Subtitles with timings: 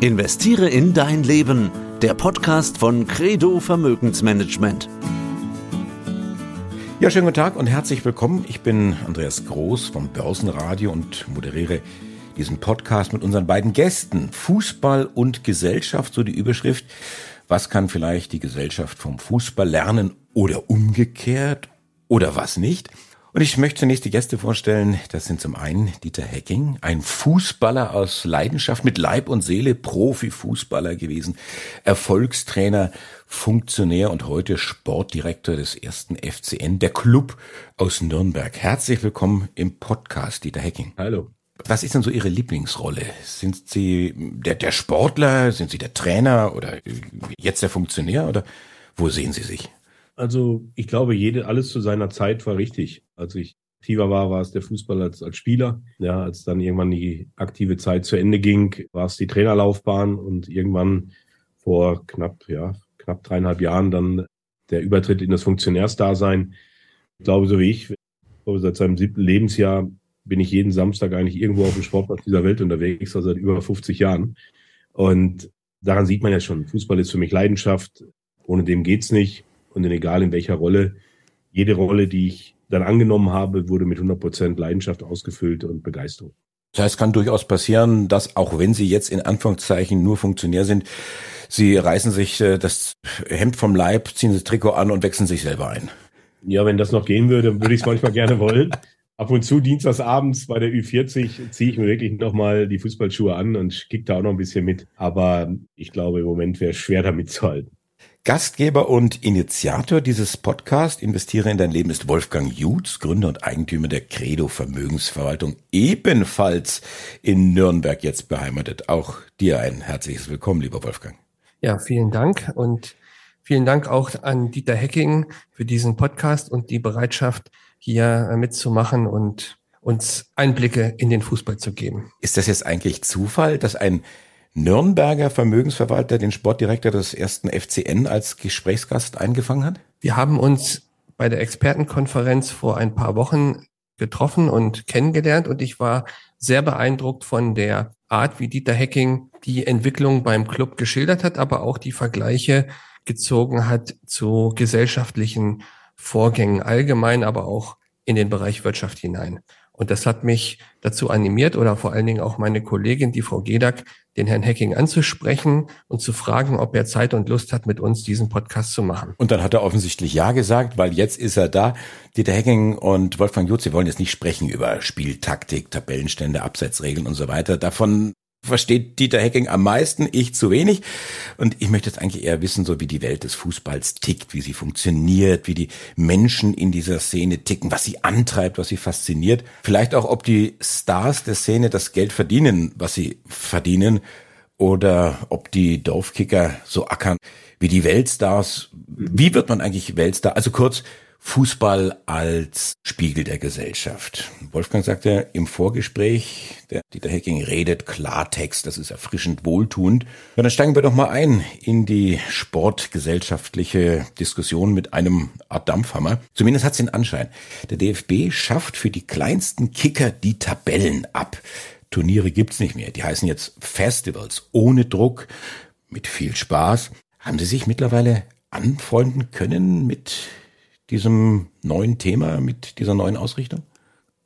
[0.00, 1.72] Investiere in dein Leben.
[2.02, 4.88] Der Podcast von Credo Vermögensmanagement.
[7.00, 8.44] Ja, schönen guten Tag und herzlich willkommen.
[8.46, 11.80] Ich bin Andreas Groß vom Börsenradio und moderiere
[12.36, 14.30] diesen Podcast mit unseren beiden Gästen.
[14.30, 16.84] Fußball und Gesellschaft, so die Überschrift.
[17.48, 21.68] Was kann vielleicht die Gesellschaft vom Fußball lernen oder umgekehrt
[22.06, 22.88] oder was nicht?
[23.34, 24.98] Und ich möchte zunächst die Gäste vorstellen.
[25.12, 30.96] Das sind zum einen Dieter Hecking, ein Fußballer aus Leidenschaft mit Leib und Seele, Profifußballer
[30.96, 31.36] gewesen,
[31.84, 32.90] Erfolgstrainer,
[33.26, 37.36] Funktionär und heute Sportdirektor des ersten FCN, der Club
[37.76, 38.56] aus Nürnberg.
[38.56, 40.94] Herzlich willkommen im Podcast, Dieter Hecking.
[40.96, 41.30] Hallo.
[41.66, 43.02] Was ist denn so Ihre Lieblingsrolle?
[43.24, 45.52] Sind Sie der, der Sportler?
[45.52, 46.78] Sind Sie der Trainer oder
[47.38, 48.44] jetzt der Funktionär oder
[48.96, 49.68] wo sehen Sie sich?
[50.16, 53.02] Also ich glaube, jede, alles zu seiner Zeit war richtig.
[53.18, 55.82] Als ich aktiver war, war es der Fußball als, als Spieler.
[55.98, 60.48] Ja, als dann irgendwann die aktive Zeit zu Ende ging, war es die Trainerlaufbahn und
[60.48, 61.12] irgendwann
[61.56, 64.26] vor knapp, ja, knapp dreieinhalb Jahren dann
[64.70, 66.54] der Übertritt in das Funktionärsdasein.
[67.18, 67.94] Ich glaube, so wie ich,
[68.46, 69.90] seit seinem siebten Lebensjahr
[70.24, 73.60] bin ich jeden Samstag eigentlich irgendwo auf dem Sportplatz dieser Welt unterwegs, also seit über
[73.60, 74.36] 50 Jahren.
[74.92, 75.50] Und
[75.80, 78.04] daran sieht man ja schon, Fußball ist für mich Leidenschaft.
[78.44, 80.96] Ohne dem geht's nicht und egal in welcher Rolle,
[81.50, 86.34] jede Rolle, die ich dann angenommen habe, wurde mit 100 Prozent Leidenschaft ausgefüllt und Begeisterung.
[86.72, 90.64] Das heißt, es kann durchaus passieren, dass auch wenn Sie jetzt in Anführungszeichen nur Funktionär
[90.64, 90.84] sind,
[91.48, 92.92] Sie reißen sich äh, das
[93.28, 95.88] Hemd vom Leib, ziehen das Trikot an und wechseln sich selber ein.
[96.46, 98.70] Ja, wenn das noch gehen würde, würde ich es manchmal gerne wollen.
[99.16, 103.56] Ab und zu dienstagsabends bei der Ü40 ziehe ich mir wirklich nochmal die Fußballschuhe an
[103.56, 104.86] und kicke da auch noch ein bisschen mit.
[104.94, 107.77] Aber ich glaube, im Moment wäre es schwer damit zu halten.
[108.28, 113.88] Gastgeber und Initiator dieses Podcast Investiere in dein Leben ist Wolfgang Jutz, Gründer und Eigentümer
[113.88, 116.82] der Credo Vermögensverwaltung, ebenfalls
[117.22, 118.90] in Nürnberg jetzt beheimatet.
[118.90, 121.16] Auch dir ein herzliches Willkommen, lieber Wolfgang.
[121.62, 122.96] Ja, vielen Dank und
[123.42, 129.56] vielen Dank auch an Dieter Hecking für diesen Podcast und die Bereitschaft, hier mitzumachen und
[129.80, 132.12] uns Einblicke in den Fußball zu geben.
[132.20, 134.02] Ist das jetzt eigentlich Zufall, dass ein
[134.54, 139.80] Nürnberger Vermögensverwalter den Sportdirektor des ersten FCN als Gesprächsgast eingefangen hat?
[140.00, 143.66] Wir haben uns bei der Expertenkonferenz vor ein paar Wochen
[143.98, 146.04] getroffen und kennengelernt und ich war
[146.38, 151.62] sehr beeindruckt von der Art, wie Dieter Hecking die Entwicklung beim Club geschildert hat, aber
[151.62, 152.68] auch die Vergleiche
[153.04, 155.62] gezogen hat zu gesellschaftlichen
[155.96, 159.40] Vorgängen allgemein, aber auch in den Bereich Wirtschaft hinein.
[159.72, 163.42] Und das hat mich dazu animiert oder vor allen Dingen auch meine Kollegin, die Frau
[163.42, 163.84] Gedak,
[164.18, 168.02] den Herrn Hacking anzusprechen und zu fragen, ob er Zeit und Lust hat, mit uns
[168.02, 169.14] diesen Podcast zu machen.
[169.16, 171.74] Und dann hat er offensichtlich Ja gesagt, weil jetzt ist er da.
[172.16, 177.14] Dieter Hacking und Wolfgang Jutz, Sie wollen jetzt nicht sprechen über Spieltaktik, Tabellenstände, Abseitsregeln und
[177.14, 177.56] so weiter.
[177.56, 178.12] Davon
[178.42, 180.82] versteht Dieter Hecking am meisten, ich zu wenig.
[181.36, 184.40] Und ich möchte jetzt eigentlich eher wissen, so wie die Welt des Fußballs tickt, wie
[184.40, 189.44] sie funktioniert, wie die Menschen in dieser Szene ticken, was sie antreibt, was sie fasziniert.
[189.62, 194.00] Vielleicht auch, ob die Stars der Szene das Geld verdienen, was sie verdienen,
[194.58, 197.16] oder ob die Dorfkicker so ackern
[197.60, 198.70] wie die Weltstars.
[198.86, 200.36] Wie wird man eigentlich Weltstar?
[200.36, 200.82] Also kurz,
[201.18, 204.30] Fußball als Spiegel der Gesellschaft.
[204.52, 210.04] Wolfgang sagte im Vorgespräch, der Dieter Hecking redet Klartext, das ist erfrischend wohltuend.
[210.36, 216.20] Ja, dann steigen wir doch mal ein in die sportgesellschaftliche Diskussion mit einem Art Dampfhammer.
[216.34, 217.28] Zumindest hat es den Anschein.
[217.68, 221.36] Der DFB schafft für die kleinsten Kicker die Tabellen ab.
[221.90, 222.90] Turniere gibt's nicht mehr.
[222.90, 225.26] Die heißen jetzt Festivals ohne Druck,
[225.88, 226.90] mit viel Spaß.
[227.18, 230.28] Haben Sie sich mittlerweile anfreunden können mit
[230.90, 233.62] diesem neuen Thema, mit dieser neuen Ausrichtung?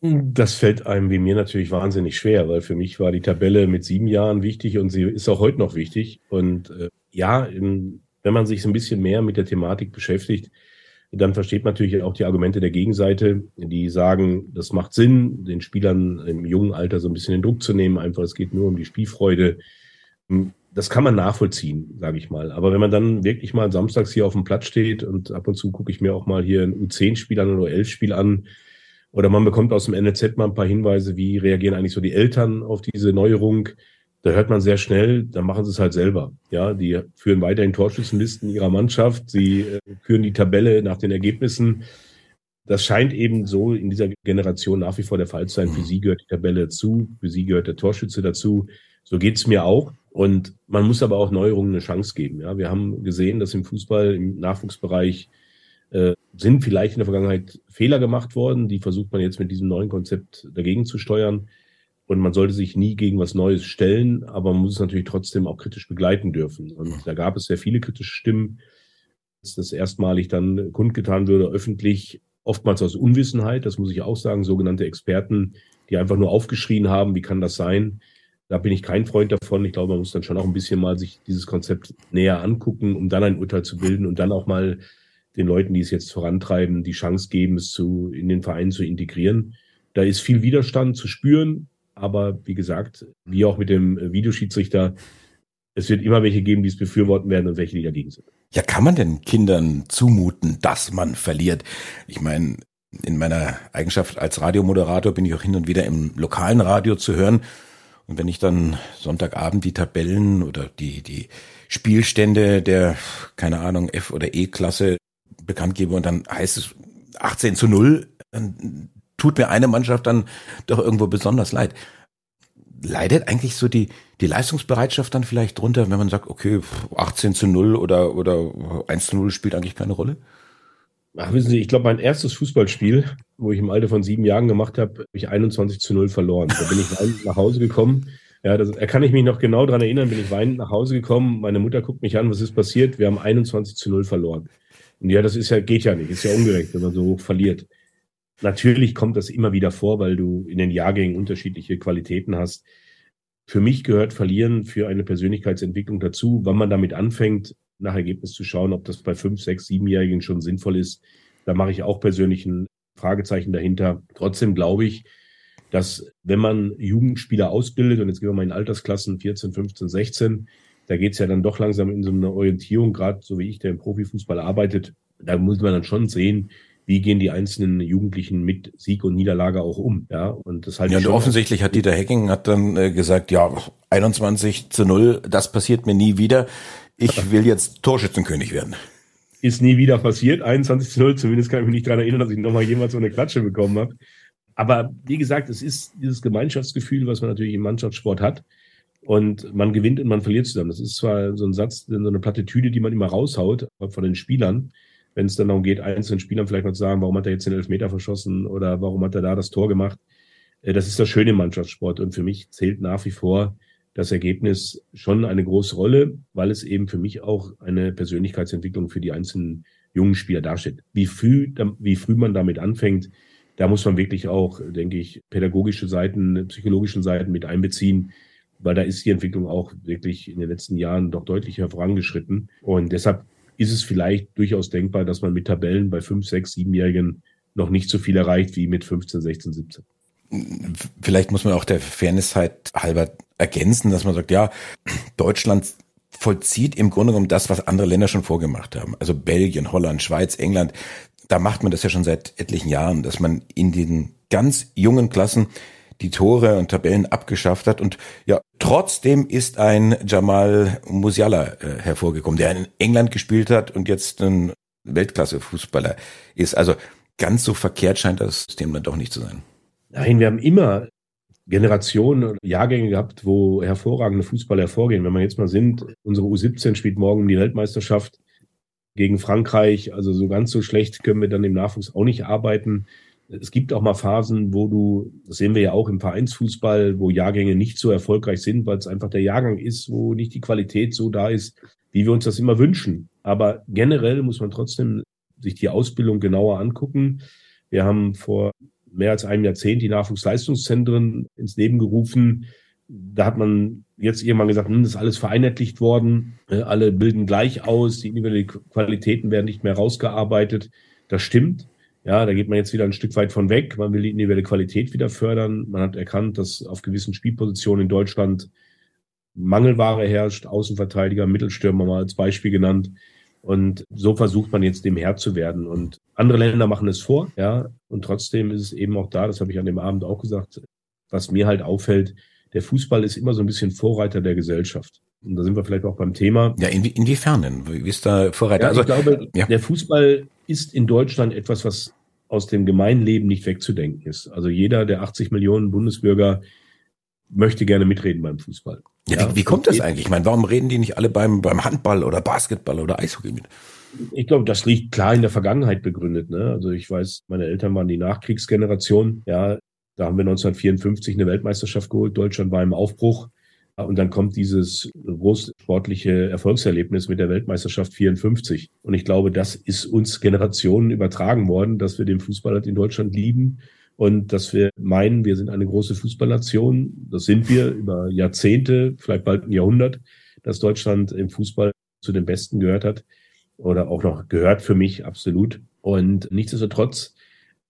[0.01, 3.85] Das fällt einem wie mir natürlich wahnsinnig schwer, weil für mich war die Tabelle mit
[3.85, 6.21] sieben Jahren wichtig und sie ist auch heute noch wichtig.
[6.29, 10.51] Und äh, ja, in, wenn man sich so ein bisschen mehr mit der Thematik beschäftigt,
[11.13, 15.61] dann versteht man natürlich auch die Argumente der Gegenseite, die sagen, das macht Sinn, den
[15.61, 17.99] Spielern im jungen Alter so ein bisschen den Druck zu nehmen.
[17.99, 19.59] Einfach, es geht nur um die Spielfreude
[20.75, 22.51] das kann man nachvollziehen, sage ich mal.
[22.51, 25.55] Aber wenn man dann wirklich mal samstags hier auf dem Platz steht und ab und
[25.55, 28.47] zu gucke ich mir auch mal hier ein U10-Spiel an oder U11-Spiel an,
[29.13, 32.13] oder man bekommt aus dem NLZ mal ein paar Hinweise, wie reagieren eigentlich so die
[32.13, 33.69] Eltern auf diese Neuerung.
[34.23, 36.33] Da hört man sehr schnell, dann machen sie es halt selber.
[36.51, 41.83] Ja, die führen weiterhin Torschützenlisten ihrer Mannschaft, sie äh, führen die Tabelle nach den Ergebnissen.
[42.65, 45.69] Das scheint eben so in dieser Generation nach wie vor der Fall zu sein.
[45.69, 45.85] Für mhm.
[45.85, 48.67] sie gehört die Tabelle dazu, für sie gehört der Torschütze dazu.
[49.05, 49.93] So geht's mir auch.
[50.11, 52.41] Und man muss aber auch Neuerungen eine Chance geben.
[52.41, 55.31] Ja, wir haben gesehen, dass im Fußball, im Nachwuchsbereich
[55.91, 58.69] äh, sind vielleicht in der Vergangenheit Fehler gemacht worden.
[58.69, 61.49] Die versucht man jetzt mit diesem neuen Konzept dagegen zu steuern.
[62.07, 65.47] Und man sollte sich nie gegen was Neues stellen, aber man muss es natürlich trotzdem
[65.47, 66.71] auch kritisch begleiten dürfen.
[66.73, 68.59] Und da gab es sehr viele kritische Stimmen,
[69.41, 74.45] dass das erstmalig dann kundgetan würde, öffentlich, oftmals aus Unwissenheit, das muss ich auch sagen,
[74.45, 75.55] sogenannte Experten,
[75.91, 78.01] die einfach nur aufgeschrien haben, wie kann das sein?
[78.49, 79.65] Da bin ich kein Freund davon.
[79.65, 82.97] Ich glaube, man muss dann schon auch ein bisschen mal sich dieses Konzept näher angucken,
[82.97, 84.79] um dann ein Urteil zu bilden und dann auch mal
[85.37, 88.85] den Leuten, die es jetzt vorantreiben, die Chance geben, es zu, in den Verein zu
[88.85, 89.55] integrieren.
[89.95, 94.95] Da ist viel Widerstand zu spüren, aber wie gesagt, wie auch mit dem Videoschiedsrichter,
[95.75, 98.27] es wird immer welche geben, die es befürworten werden und welche, die dagegen sind.
[98.53, 101.65] Ja, kann man denn Kindern zumuten, dass man verliert?
[102.07, 102.57] Ich meine,
[103.03, 107.17] in meiner Eigenschaft als Radiomoderator bin ich auch hin und wieder im lokalen Radio zu
[107.17, 107.41] hören.
[108.07, 111.29] Und wenn ich dann Sonntagabend die Tabellen oder die, die
[111.69, 112.97] Spielstände der,
[113.37, 114.97] keine Ahnung, F- oder E-Klasse
[115.45, 116.75] bekannt gebe und dann heißt es
[117.19, 120.25] 18 zu 0, dann tut mir eine Mannschaft dann
[120.67, 121.75] doch irgendwo besonders leid.
[122.83, 123.89] Leidet eigentlich so die,
[124.21, 126.61] die Leistungsbereitschaft dann vielleicht drunter, wenn man sagt, okay,
[126.97, 128.51] 18 zu 0 oder, oder
[128.89, 130.17] 1 zu 0 spielt eigentlich keine Rolle?
[131.17, 133.05] Ach, wissen Sie, ich glaube, mein erstes Fußballspiel,
[133.37, 136.49] wo ich im Alter von sieben Jahren gemacht habe, habe ich 21 zu 0 verloren.
[136.49, 138.09] Da bin ich weinend nach Hause gekommen.
[138.43, 140.95] Ja, das, da kann ich mich noch genau dran erinnern, bin ich weinend nach Hause
[140.95, 141.41] gekommen.
[141.41, 142.99] Meine Mutter guckt mich an, was ist passiert?
[142.99, 144.49] Wir haben 21 zu 0 verloren.
[145.01, 147.21] Und ja, das ist ja, geht ja nicht, ist ja ungerecht, wenn man so hoch
[147.21, 147.67] verliert.
[148.41, 152.65] Natürlich kommt das immer wieder vor, weil du in den Jahrgängen unterschiedliche Qualitäten hast.
[153.47, 158.45] Für mich gehört Verlieren für eine Persönlichkeitsentwicklung dazu, wann man damit anfängt, nach Ergebnis zu
[158.45, 161.03] schauen, ob das bei fünf, sechs, siebenjährigen schon sinnvoll ist.
[161.45, 164.03] Da mache ich auch persönlich ein Fragezeichen dahinter.
[164.15, 165.05] Trotzdem glaube ich,
[165.71, 170.49] dass wenn man Jugendspieler ausbildet, und jetzt gehen wir mal in Altersklassen 14, 15, 16,
[170.87, 173.59] da geht es ja dann doch langsam in so eine Orientierung, gerade so wie ich,
[173.59, 176.51] der im Profifußball arbeitet, da muss man dann schon sehen,
[176.85, 180.07] wie gehen die einzelnen Jugendlichen mit Sieg und Niederlage auch um.
[180.11, 183.51] Ja, und das halt ja, und offensichtlich hat Dieter Hecking hat dann äh, gesagt, ja,
[183.91, 186.47] 21 zu 0, das passiert mir nie wieder.
[187.03, 188.77] Ich will jetzt Torschützenkönig werden.
[189.41, 192.31] Ist nie wieder passiert, 21 zu 0, zumindest kann ich mich nicht daran erinnern, dass
[192.31, 193.97] ich nochmal jemals so eine Klatsche bekommen habe.
[194.55, 198.45] Aber wie gesagt, es ist dieses Gemeinschaftsgefühl, was man natürlich im Mannschaftssport hat.
[199.01, 200.71] Und man gewinnt und man verliert zusammen.
[200.71, 204.15] Das ist zwar so ein Satz, so eine Plattitüde, die man immer raushaut von den
[204.15, 204.71] Spielern,
[205.17, 207.47] wenn es dann darum geht, einzelnen Spielern vielleicht mal zu sagen, warum hat er jetzt
[207.47, 209.99] den Elfmeter verschossen oder warum hat er da das Tor gemacht.
[210.63, 211.99] Das ist das Schöne im Mannschaftssport.
[211.99, 213.57] Und für mich zählt nach wie vor
[213.95, 219.01] das Ergebnis schon eine große Rolle, weil es eben für mich auch eine Persönlichkeitsentwicklung für
[219.01, 220.83] die einzelnen jungen Spieler darstellt.
[220.93, 223.11] Wie früh, wie früh man damit anfängt,
[223.57, 228.13] da muss man wirklich auch, denke ich, pädagogische Seiten, psychologische Seiten mit einbeziehen,
[228.59, 232.49] weil da ist die Entwicklung auch wirklich in den letzten Jahren doch deutlich vorangeschritten.
[232.63, 233.25] Und deshalb
[233.59, 237.23] ist es vielleicht durchaus denkbar, dass man mit Tabellen bei fünf, sechs, siebenjährigen
[237.55, 239.85] noch nicht so viel erreicht wie mit 15, 16, 17.
[241.01, 244.51] Vielleicht muss man auch der Fairness halt halber ergänzen, dass man sagt, ja,
[245.17, 245.75] Deutschland
[246.11, 248.95] vollzieht im Grunde genommen das, was andere Länder schon vorgemacht haben.
[249.01, 250.73] Also Belgien, Holland, Schweiz, England.
[251.29, 255.09] Da macht man das ja schon seit etlichen Jahren, dass man in den ganz jungen
[255.09, 255.49] Klassen
[256.01, 257.81] die Tore und Tabellen abgeschafft hat.
[257.81, 263.89] Und ja, trotzdem ist ein Jamal Musiala äh, hervorgekommen, der in England gespielt hat und
[263.89, 264.53] jetzt ein
[264.85, 265.97] Weltklasse-Fußballer
[266.35, 266.57] ist.
[266.57, 266.75] Also
[267.19, 269.43] ganz so verkehrt scheint das System dann doch nicht zu sein.
[269.93, 270.89] Nein, wir haben immer
[271.47, 275.05] Generationen oder Jahrgänge gehabt, wo hervorragende Fußballer hervorgehen.
[275.05, 278.19] Wenn wir jetzt mal sind, unsere U17 spielt morgen die Weltmeisterschaft
[278.95, 279.93] gegen Frankreich.
[279.93, 282.87] Also so ganz so schlecht können wir dann im Nachwuchs auch nicht arbeiten.
[283.29, 287.11] Es gibt auch mal Phasen, wo du, das sehen wir ja auch im Vereinsfußball, wo
[287.11, 290.95] Jahrgänge nicht so erfolgreich sind, weil es einfach der Jahrgang ist, wo nicht die Qualität
[290.95, 293.11] so da ist, wie wir uns das immer wünschen.
[293.23, 295.03] Aber generell muss man trotzdem
[295.39, 297.21] sich die Ausbildung genauer angucken.
[297.69, 298.53] Wir haben vor
[298.93, 302.47] mehr als einem Jahrzehnt die Nachwuchsleistungszentren ins Leben gerufen.
[302.89, 307.65] Da hat man jetzt irgendwann gesagt, hm, das ist alles vereinheitlicht worden, alle bilden gleich
[307.65, 310.71] aus, die individuellen Qualitäten werden nicht mehr rausgearbeitet.
[311.09, 311.69] Das stimmt.
[312.05, 313.79] Ja, da geht man jetzt wieder ein Stück weit von weg.
[313.79, 315.67] Man will die individuelle Qualität wieder fördern.
[315.69, 318.51] Man hat erkannt, dass auf gewissen Spielpositionen in Deutschland
[319.35, 322.91] Mangelware herrscht, Außenverteidiger, Mittelstürmer mal als Beispiel genannt.
[323.43, 325.67] Und so versucht man jetzt dem Herr zu werden.
[325.67, 327.69] Und andere Länder machen es vor, ja.
[327.89, 330.63] Und trotzdem ist es eben auch da, das habe ich an dem Abend auch gesagt,
[331.11, 332.15] was mir halt auffällt,
[332.53, 335.01] der Fußball ist immer so ein bisschen Vorreiter der Gesellschaft.
[335.25, 336.55] Und da sind wir vielleicht auch beim Thema.
[336.59, 337.67] Ja, inwie inwiefern denn?
[337.67, 338.65] Wie ist da Vorreiter?
[338.65, 339.47] Ja, also, ich glaube, ja.
[339.47, 341.95] der Fußball ist in Deutschland etwas, was
[342.29, 344.29] aus dem Gemeinleben nicht wegzudenken ist.
[344.29, 346.43] Also jeder der 80 Millionen Bundesbürger
[347.29, 348.83] möchte gerne mitreden beim Fußball.
[349.09, 350.07] Ja, ja wie, wie kommt das eigentlich?
[350.07, 353.45] Ich meine, warum reden die nicht alle beim, beim Handball oder Basketball oder Eishockey mit?
[354.13, 356.31] Ich glaube, das liegt klar in der Vergangenheit begründet.
[356.31, 356.51] Ne?
[356.53, 359.23] Also ich weiß, meine Eltern waren die Nachkriegsgeneration.
[359.27, 359.59] Ja,
[359.97, 362.17] Da haben wir 1954 eine Weltmeisterschaft geholt.
[362.17, 363.29] Deutschland war im Aufbruch.
[363.77, 368.71] Und dann kommt dieses große sportliche Erfolgserlebnis mit der Weltmeisterschaft 54.
[368.83, 372.75] Und ich glaube, das ist uns Generationen übertragen worden, dass wir den Fußball halt in
[372.75, 373.59] Deutschland lieben
[373.97, 377.09] und dass wir meinen, wir sind eine große Fußballnation.
[377.11, 380.01] Das sind wir über Jahrzehnte, vielleicht bald ein Jahrhundert,
[380.43, 383.05] dass Deutschland im Fußball zu den Besten gehört hat
[383.57, 385.61] oder auch noch gehört für mich absolut.
[385.81, 387.15] Und nichtsdestotrotz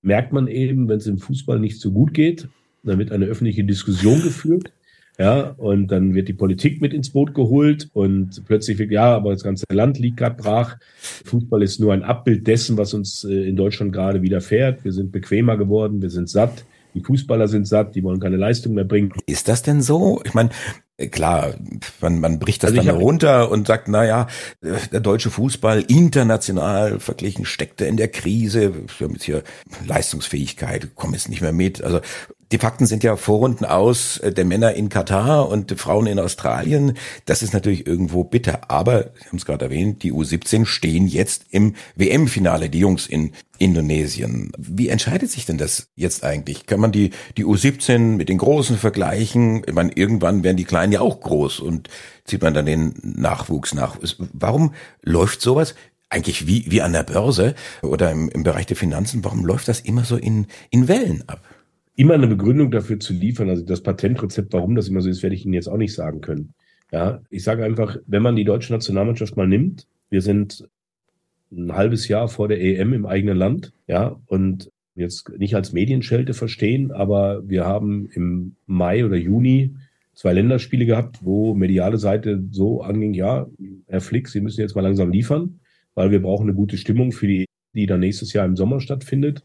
[0.00, 2.48] merkt man eben, wenn es im Fußball nicht so gut geht,
[2.82, 4.72] dann wird eine öffentliche Diskussion geführt.
[5.18, 9.32] Ja, und dann wird die Politik mit ins Boot geholt und plötzlich wird, ja, aber
[9.32, 10.78] das ganze Land liegt gerade brach.
[11.24, 14.84] Fußball ist nur ein Abbild dessen, was uns äh, in Deutschland gerade widerfährt.
[14.84, 16.64] Wir sind bequemer geworden, wir sind satt.
[16.94, 19.12] Die Fußballer sind satt, die wollen keine Leistung mehr bringen.
[19.26, 20.20] Ist das denn so?
[20.24, 20.50] Ich meine,
[21.10, 21.54] klar,
[22.00, 24.26] man, man bricht das also dann runter und sagt, na ja,
[24.60, 28.74] der deutsche Fußball international verglichen steckte in der Krise.
[28.98, 29.42] Wir haben jetzt hier
[29.86, 31.82] Leistungsfähigkeit, kommen jetzt nicht mehr mit.
[31.82, 32.00] Also
[32.52, 36.98] die Fakten sind ja Vorrunden aus äh, der Männer in Katar und Frauen in Australien.
[37.24, 38.70] Das ist natürlich irgendwo bitter.
[38.70, 43.32] Aber, Sie haben es gerade erwähnt, die U17 stehen jetzt im WM-Finale, die Jungs in
[43.58, 44.52] Indonesien.
[44.58, 46.66] Wie entscheidet sich denn das jetzt eigentlich?
[46.66, 49.62] Kann man die, die U17 mit den Großen vergleichen?
[49.66, 51.88] Ich meine, irgendwann werden die Kleinen ja auch groß und
[52.24, 53.96] zieht man dann den Nachwuchs nach.
[54.32, 55.74] Warum läuft sowas?
[56.10, 59.80] Eigentlich wie, wie an der Börse oder im, im Bereich der Finanzen, warum läuft das
[59.80, 61.40] immer so in, in Wellen ab?
[61.96, 63.48] Immer eine Begründung dafür zu liefern.
[63.48, 66.20] Also das Patentrezept, warum das immer so ist, werde ich Ihnen jetzt auch nicht sagen
[66.20, 66.54] können.
[66.90, 70.68] Ja, ich sage einfach, wenn man die deutsche Nationalmannschaft mal nimmt, wir sind
[71.50, 76.34] ein halbes Jahr vor der EM im eigenen Land, ja, und jetzt nicht als Medienschelte
[76.34, 79.74] verstehen, aber wir haben im Mai oder Juni
[80.14, 83.46] zwei Länderspiele gehabt, wo mediale Seite so anging, ja,
[83.86, 85.60] Herr Flick, Sie müssen jetzt mal langsam liefern,
[85.94, 89.42] weil wir brauchen eine gute Stimmung für die, die dann nächstes Jahr im Sommer stattfindet.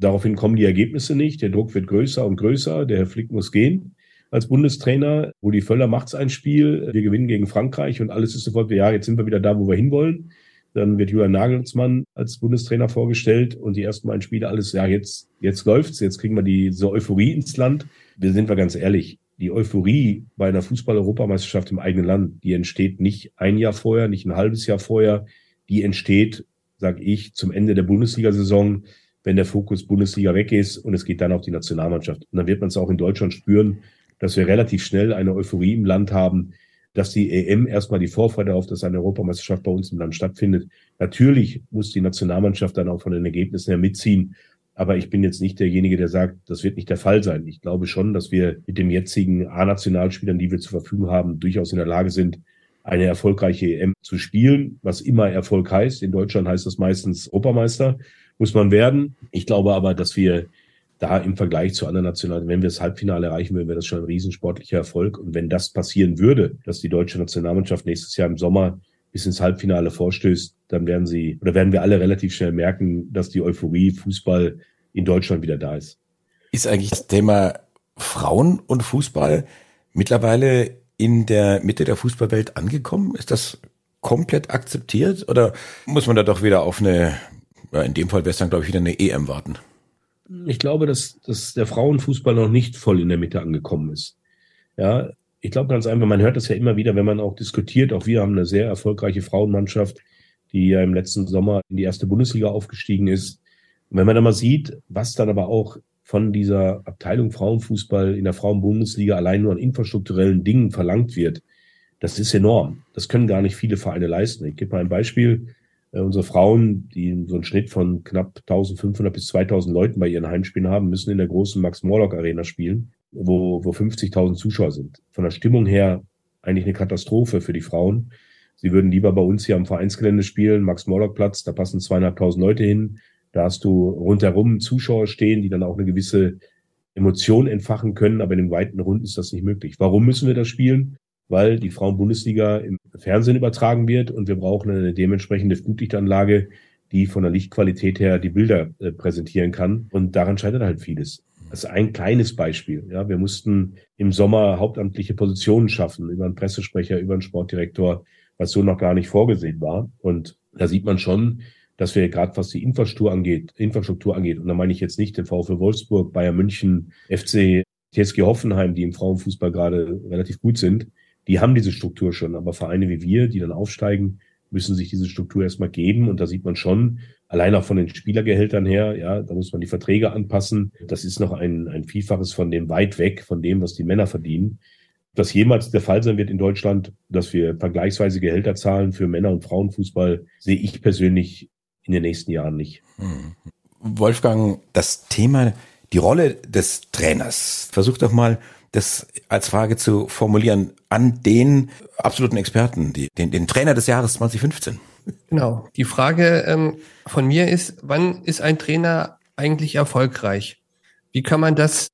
[0.00, 1.42] Daraufhin kommen die Ergebnisse nicht.
[1.42, 2.86] Der Druck wird größer und größer.
[2.86, 3.94] Der Herr Flick muss gehen
[4.30, 5.32] als Bundestrainer.
[5.42, 6.88] Rudi Völler macht ein Spiel.
[6.92, 9.68] Wir gewinnen gegen Frankreich und alles ist sofort, ja, jetzt sind wir wieder da, wo
[9.68, 10.32] wir hinwollen.
[10.72, 15.28] Dann wird Julian Nagelsmann als Bundestrainer vorgestellt und die ersten beiden Spiele alles, ja, jetzt,
[15.40, 16.00] jetzt läuft's.
[16.00, 17.86] Jetzt kriegen wir diese Euphorie ins Land.
[18.16, 19.18] Wir sind wir ganz ehrlich.
[19.38, 24.26] Die Euphorie bei einer Fußball-Europameisterschaft im eigenen Land, die entsteht nicht ein Jahr vorher, nicht
[24.26, 25.26] ein halbes Jahr vorher.
[25.68, 26.44] Die entsteht,
[26.78, 28.84] sag ich, zum Ende der Bundesliga-Saison
[29.24, 32.22] wenn der Fokus Bundesliga weg ist und es geht dann auf die Nationalmannschaft.
[32.30, 33.78] Und dann wird man es auch in Deutschland spüren,
[34.18, 36.52] dass wir relativ schnell eine Euphorie im Land haben,
[36.92, 40.68] dass die EM erstmal die Vorfreude auf, dass eine Europameisterschaft bei uns im Land stattfindet.
[40.98, 44.34] Natürlich muss die Nationalmannschaft dann auch von den Ergebnissen her mitziehen.
[44.74, 47.46] Aber ich bin jetzt nicht derjenige, der sagt, das wird nicht der Fall sein.
[47.46, 51.72] Ich glaube schon, dass wir mit den jetzigen A-Nationalspielern, die wir zur Verfügung haben, durchaus
[51.72, 52.40] in der Lage sind,
[52.82, 56.02] eine erfolgreiche EM zu spielen, was immer Erfolg heißt.
[56.02, 57.98] In Deutschland heißt das meistens Europameister
[58.40, 59.16] muss man werden.
[59.30, 60.46] Ich glaube aber, dass wir
[60.98, 64.00] da im Vergleich zu anderen Nationalen, wenn wir das Halbfinale erreichen würden, wäre das schon
[64.00, 65.18] ein riesensportlicher Erfolg.
[65.18, 68.80] Und wenn das passieren würde, dass die deutsche Nationalmannschaft nächstes Jahr im Sommer
[69.12, 73.28] bis ins Halbfinale vorstößt, dann werden sie oder werden wir alle relativ schnell merken, dass
[73.28, 74.58] die Euphorie Fußball
[74.94, 75.98] in Deutschland wieder da ist.
[76.50, 77.60] Ist eigentlich das Thema
[77.96, 79.44] Frauen und Fußball
[79.92, 83.14] mittlerweile in der Mitte der Fußballwelt angekommen?
[83.14, 83.60] Ist das
[84.00, 85.52] komplett akzeptiert oder
[85.84, 87.14] muss man da doch wieder auf eine
[87.72, 89.56] ja, in dem Fall wäre es dann, glaube ich, wieder eine EM warten.
[90.46, 94.16] Ich glaube, dass, dass der Frauenfußball noch nicht voll in der Mitte angekommen ist.
[94.76, 95.10] Ja,
[95.40, 97.92] ich glaube ganz einfach, man hört das ja immer wieder, wenn man auch diskutiert.
[97.92, 99.98] Auch wir haben eine sehr erfolgreiche Frauenmannschaft,
[100.52, 103.40] die ja im letzten Sommer in die erste Bundesliga aufgestiegen ist.
[103.90, 108.24] Und wenn man da mal sieht, was dann aber auch von dieser Abteilung Frauenfußball in
[108.24, 111.42] der Frauenbundesliga allein nur an infrastrukturellen Dingen verlangt wird,
[112.00, 112.82] das ist enorm.
[112.94, 114.44] Das können gar nicht viele Vereine leisten.
[114.46, 115.54] Ich gebe mal ein Beispiel.
[115.92, 120.26] Äh, unsere Frauen, die so einen Schnitt von knapp 1500 bis 2000 Leuten bei ihren
[120.26, 125.02] Heimspielen haben, müssen in der großen Max-Morlock-Arena spielen, wo, wo 50.000 Zuschauer sind.
[125.10, 126.02] Von der Stimmung her
[126.42, 128.12] eigentlich eine Katastrophe für die Frauen.
[128.56, 132.98] Sie würden lieber bei uns hier am Vereinsgelände spielen, Max-Morlock-Platz, da passen zweieinhalbtausend Leute hin.
[133.32, 136.38] Da hast du rundherum Zuschauer stehen, die dann auch eine gewisse
[136.94, 139.76] Emotion entfachen können, aber in dem weiten Rund ist das nicht möglich.
[139.78, 140.96] Warum müssen wir das spielen?
[141.30, 146.48] Weil die Frauenbundesliga im Fernsehen übertragen wird und wir brauchen eine dementsprechende Flutlichtanlage,
[146.92, 149.88] die von der Lichtqualität her die Bilder äh, präsentieren kann.
[149.92, 151.22] Und daran scheitert halt vieles.
[151.50, 152.84] Das ist ein kleines Beispiel.
[152.90, 158.04] Ja, wir mussten im Sommer hauptamtliche Positionen schaffen über einen Pressesprecher, über einen Sportdirektor,
[158.38, 159.90] was so noch gar nicht vorgesehen war.
[159.98, 161.42] Und da sieht man schon,
[161.76, 165.16] dass wir gerade was die Infrastruktur angeht, Infrastruktur angeht, und da meine ich jetzt nicht
[165.16, 167.62] den VfL Wolfsburg, Bayern München, FC
[167.94, 170.88] TSG Hoffenheim, die im Frauenfußball gerade relativ gut sind,
[171.30, 174.18] die haben diese Struktur schon, aber Vereine wie wir, die dann aufsteigen,
[174.50, 176.08] müssen sich diese Struktur erstmal geben.
[176.08, 179.60] Und da sieht man schon, allein auch von den Spielergehältern her, ja, da muss man
[179.60, 180.72] die Verträge anpassen.
[180.88, 184.08] Das ist noch ein, ein Vielfaches von dem weit weg, von dem, was die Männer
[184.08, 184.58] verdienen.
[185.14, 189.30] Das jemals der Fall sein wird in Deutschland, dass wir vergleichsweise Gehälter zahlen für Männer-
[189.30, 191.48] und Frauenfußball, sehe ich persönlich
[191.84, 192.82] in den nächsten Jahren nicht.
[193.78, 195.52] Wolfgang, das Thema,
[195.92, 197.68] die Rolle des Trainers.
[197.70, 198.40] Versuch doch mal,
[198.72, 204.14] das als Frage zu formulieren an den absoluten Experten, die, den, den Trainer des Jahres
[204.14, 204.80] 2015.
[205.28, 205.68] Genau.
[205.76, 210.62] Die Frage ähm, von mir ist, wann ist ein Trainer eigentlich erfolgreich?
[211.12, 211.88] Wie kann man das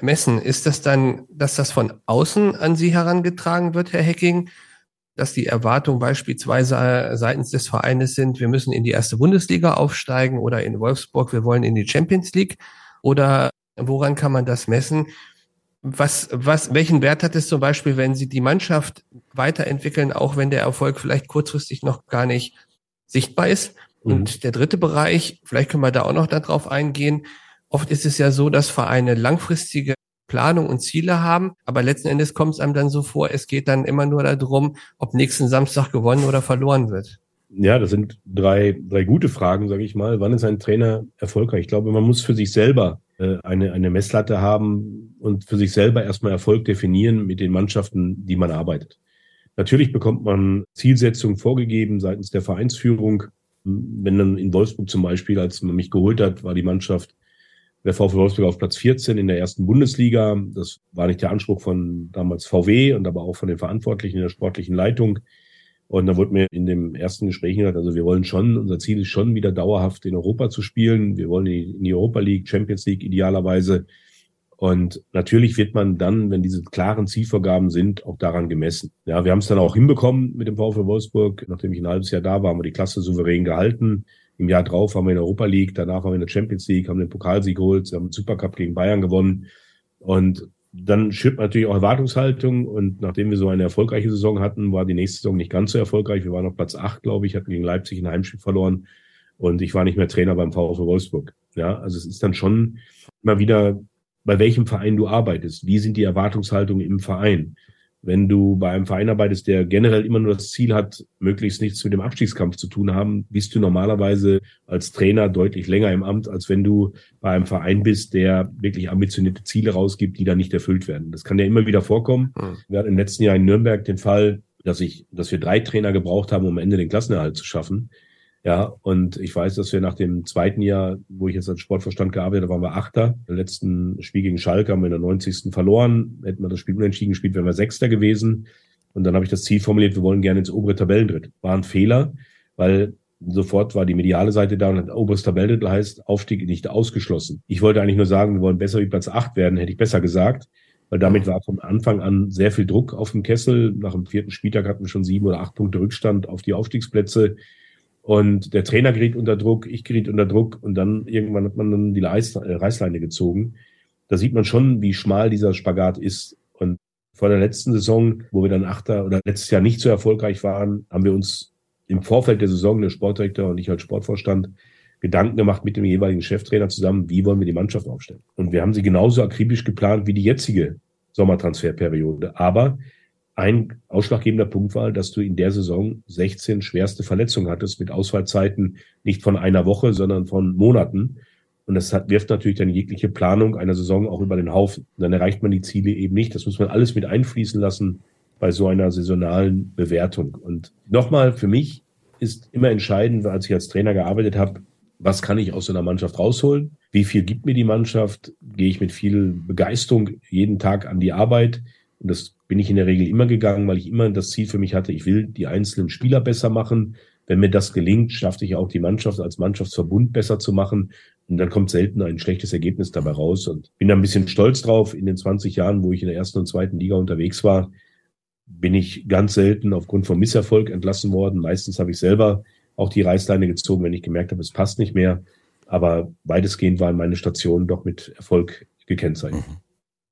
[0.00, 0.40] messen?
[0.40, 4.48] Ist das dann, dass das von außen an Sie herangetragen wird, Herr Hecking?
[5.14, 9.74] Dass die Erwartungen beispielsweise äh, seitens des Vereines sind, wir müssen in die erste Bundesliga
[9.74, 12.58] aufsteigen oder in Wolfsburg, wir wollen in die Champions League?
[13.02, 15.06] Oder woran kann man das messen?
[15.88, 20.50] Was, was, welchen Wert hat es zum Beispiel, wenn Sie die Mannschaft weiterentwickeln, auch wenn
[20.50, 22.56] der Erfolg vielleicht kurzfristig noch gar nicht
[23.06, 23.76] sichtbar ist?
[24.02, 24.12] Mhm.
[24.12, 27.26] Und der dritte Bereich, vielleicht können wir da auch noch darauf eingehen.
[27.68, 29.94] Oft ist es ja so, dass Vereine langfristige
[30.26, 33.68] Planung und Ziele haben, aber letzten Endes kommt es einem dann so vor, es geht
[33.68, 37.20] dann immer nur darum, ob nächsten Samstag gewonnen oder verloren wird.
[37.48, 40.18] Ja, das sind drei, drei gute Fragen, sage ich mal.
[40.18, 41.60] Wann ist ein Trainer erfolgreich?
[41.60, 45.72] Ich glaube, man muss für sich selber äh, eine, eine Messlatte haben und für sich
[45.72, 49.00] selber erstmal Erfolg definieren mit den Mannschaften, die man arbeitet.
[49.56, 53.24] Natürlich bekommt man Zielsetzungen vorgegeben seitens der Vereinsführung.
[53.64, 57.16] Wenn dann in Wolfsburg zum Beispiel, als man mich geholt hat, war die Mannschaft
[57.84, 60.40] der VfL Wolfsburg auf Platz 14 in der ersten Bundesliga.
[60.54, 64.22] Das war nicht der Anspruch von damals VW und aber auch von den Verantwortlichen in
[64.22, 65.18] der sportlichen Leitung.
[65.88, 69.00] Und da wurde mir in dem ersten Gespräch gesagt, also wir wollen schon, unser Ziel
[69.00, 71.16] ist schon wieder dauerhaft in Europa zu spielen.
[71.16, 73.86] Wir wollen in die Europa League, Champions League idealerweise.
[74.56, 78.90] Und natürlich wird man dann, wenn diese klaren Zielvorgaben sind, auch daran gemessen.
[79.04, 81.44] Ja, wir haben es dann auch hinbekommen mit dem VfL Wolfsburg.
[81.48, 84.06] Nachdem ich ein halbes Jahr da war, haben wir die Klasse souverän gehalten.
[84.38, 86.68] Im Jahr drauf haben wir in der Europa League, danach haben wir in der Champions
[86.68, 89.46] League, haben den Pokalsieg geholt, haben den Supercup gegen Bayern gewonnen.
[89.98, 92.66] Und dann man natürlich auch Erwartungshaltung.
[92.66, 95.78] Und nachdem wir so eine erfolgreiche Saison hatten, war die nächste Saison nicht ganz so
[95.78, 96.24] erfolgreich.
[96.24, 98.86] Wir waren auf Platz acht, glaube ich, hatten gegen Leipzig ein Heimspiel verloren.
[99.38, 101.34] Und ich war nicht mehr Trainer beim VfL Wolfsburg.
[101.54, 102.78] Ja, also es ist dann schon
[103.22, 103.80] immer wieder,
[104.26, 105.66] bei welchem Verein du arbeitest.
[105.66, 107.56] Wie sind die Erwartungshaltungen im Verein?
[108.02, 111.82] Wenn du bei einem Verein arbeitest, der generell immer nur das Ziel hat, möglichst nichts
[111.82, 116.28] mit dem Abstiegskampf zu tun haben, bist du normalerweise als Trainer deutlich länger im Amt,
[116.28, 120.52] als wenn du bei einem Verein bist, der wirklich ambitionierte Ziele rausgibt, die dann nicht
[120.52, 121.10] erfüllt werden.
[121.10, 122.32] Das kann ja immer wieder vorkommen.
[122.36, 122.56] Mhm.
[122.68, 125.92] Wir hatten im letzten Jahr in Nürnberg den Fall, dass ich, dass wir drei Trainer
[125.92, 127.90] gebraucht haben, um am Ende den Klassenerhalt zu schaffen.
[128.46, 132.12] Ja, und ich weiß, dass wir nach dem zweiten Jahr, wo ich jetzt als Sportverstand
[132.12, 133.18] gearbeitet habe, waren wir Achter.
[133.26, 135.52] Im letzten Spiel gegen Schalke haben wir in der 90.
[135.52, 136.22] verloren.
[136.24, 138.46] Hätten wir das Spiel unentschieden gespielt, wären wir Sechster gewesen.
[138.92, 141.32] Und dann habe ich das Ziel formuliert, wir wollen gerne ins obere Tabellendrittel.
[141.40, 142.14] War ein Fehler,
[142.54, 147.42] weil sofort war die mediale Seite da und hat oberes Tabellendrittel heißt Aufstieg nicht ausgeschlossen.
[147.48, 150.00] Ich wollte eigentlich nur sagen, wir wollen besser wie Platz acht werden, hätte ich besser
[150.00, 150.48] gesagt.
[150.88, 153.72] Weil damit war von Anfang an sehr viel Druck auf dem Kessel.
[153.72, 157.34] Nach dem vierten Spieltag hatten wir schon sieben oder acht Punkte Rückstand auf die Aufstiegsplätze.
[158.06, 161.72] Und der Trainer geriet unter Druck, ich geriet unter Druck und dann irgendwann hat man
[161.72, 163.54] dann die äh, Reißleine gezogen.
[164.06, 166.36] Da sieht man schon, wie schmal dieser Spagat ist.
[166.52, 166.78] Und
[167.14, 170.86] vor der letzten Saison, wo wir dann Achter oder letztes Jahr nicht so erfolgreich waren,
[170.88, 171.52] haben wir uns
[171.88, 174.50] im Vorfeld der Saison, der Sportdirektor und ich als Sportvorstand,
[175.00, 178.22] Gedanken gemacht mit dem jeweiligen Cheftrainer zusammen, wie wollen wir die Mannschaft aufstellen.
[178.36, 180.76] Und wir haben sie genauso akribisch geplant wie die jetzige
[181.10, 182.38] Sommertransferperiode.
[182.38, 182.78] Aber
[183.36, 188.78] ein ausschlaggebender Punkt war, dass du in der Saison 16 schwerste Verletzungen hattest mit Ausfallzeiten
[189.04, 191.18] nicht von einer Woche, sondern von Monaten.
[191.66, 194.86] Und das hat, wirft natürlich dann jegliche Planung einer Saison auch über den Haufen.
[194.96, 196.34] Dann erreicht man die Ziele eben nicht.
[196.34, 198.00] Das muss man alles mit einfließen lassen
[198.38, 200.34] bei so einer saisonalen Bewertung.
[200.34, 201.82] Und nochmal, für mich
[202.20, 204.62] ist immer entscheidend, als ich als Trainer gearbeitet habe,
[204.98, 206.76] was kann ich aus so einer Mannschaft rausholen?
[206.90, 208.32] Wie viel gibt mir die Mannschaft?
[208.40, 211.62] Gehe ich mit viel Begeisterung jeden Tag an die Arbeit?
[211.98, 214.58] Und das bin ich in der Regel immer gegangen, weil ich immer das Ziel für
[214.58, 216.96] mich hatte, ich will die einzelnen Spieler besser machen.
[217.26, 220.92] Wenn mir das gelingt, schaffe ich auch die Mannschaft als Mannschaftsverbund besser zu machen.
[221.28, 223.48] Und dann kommt selten ein schlechtes Ergebnis dabei raus.
[223.48, 224.94] Und bin da ein bisschen stolz drauf.
[224.94, 227.72] In den 20 Jahren, wo ich in der ersten und zweiten Liga unterwegs war,
[228.46, 231.40] bin ich ganz selten aufgrund von Misserfolg entlassen worden.
[231.40, 232.44] Meistens habe ich selber
[232.76, 235.24] auch die Reißleine gezogen, wenn ich gemerkt habe, es passt nicht mehr.
[235.66, 239.48] Aber weitestgehend waren meine Stationen doch mit Erfolg gekennzeichnet.
[239.48, 239.56] Mhm.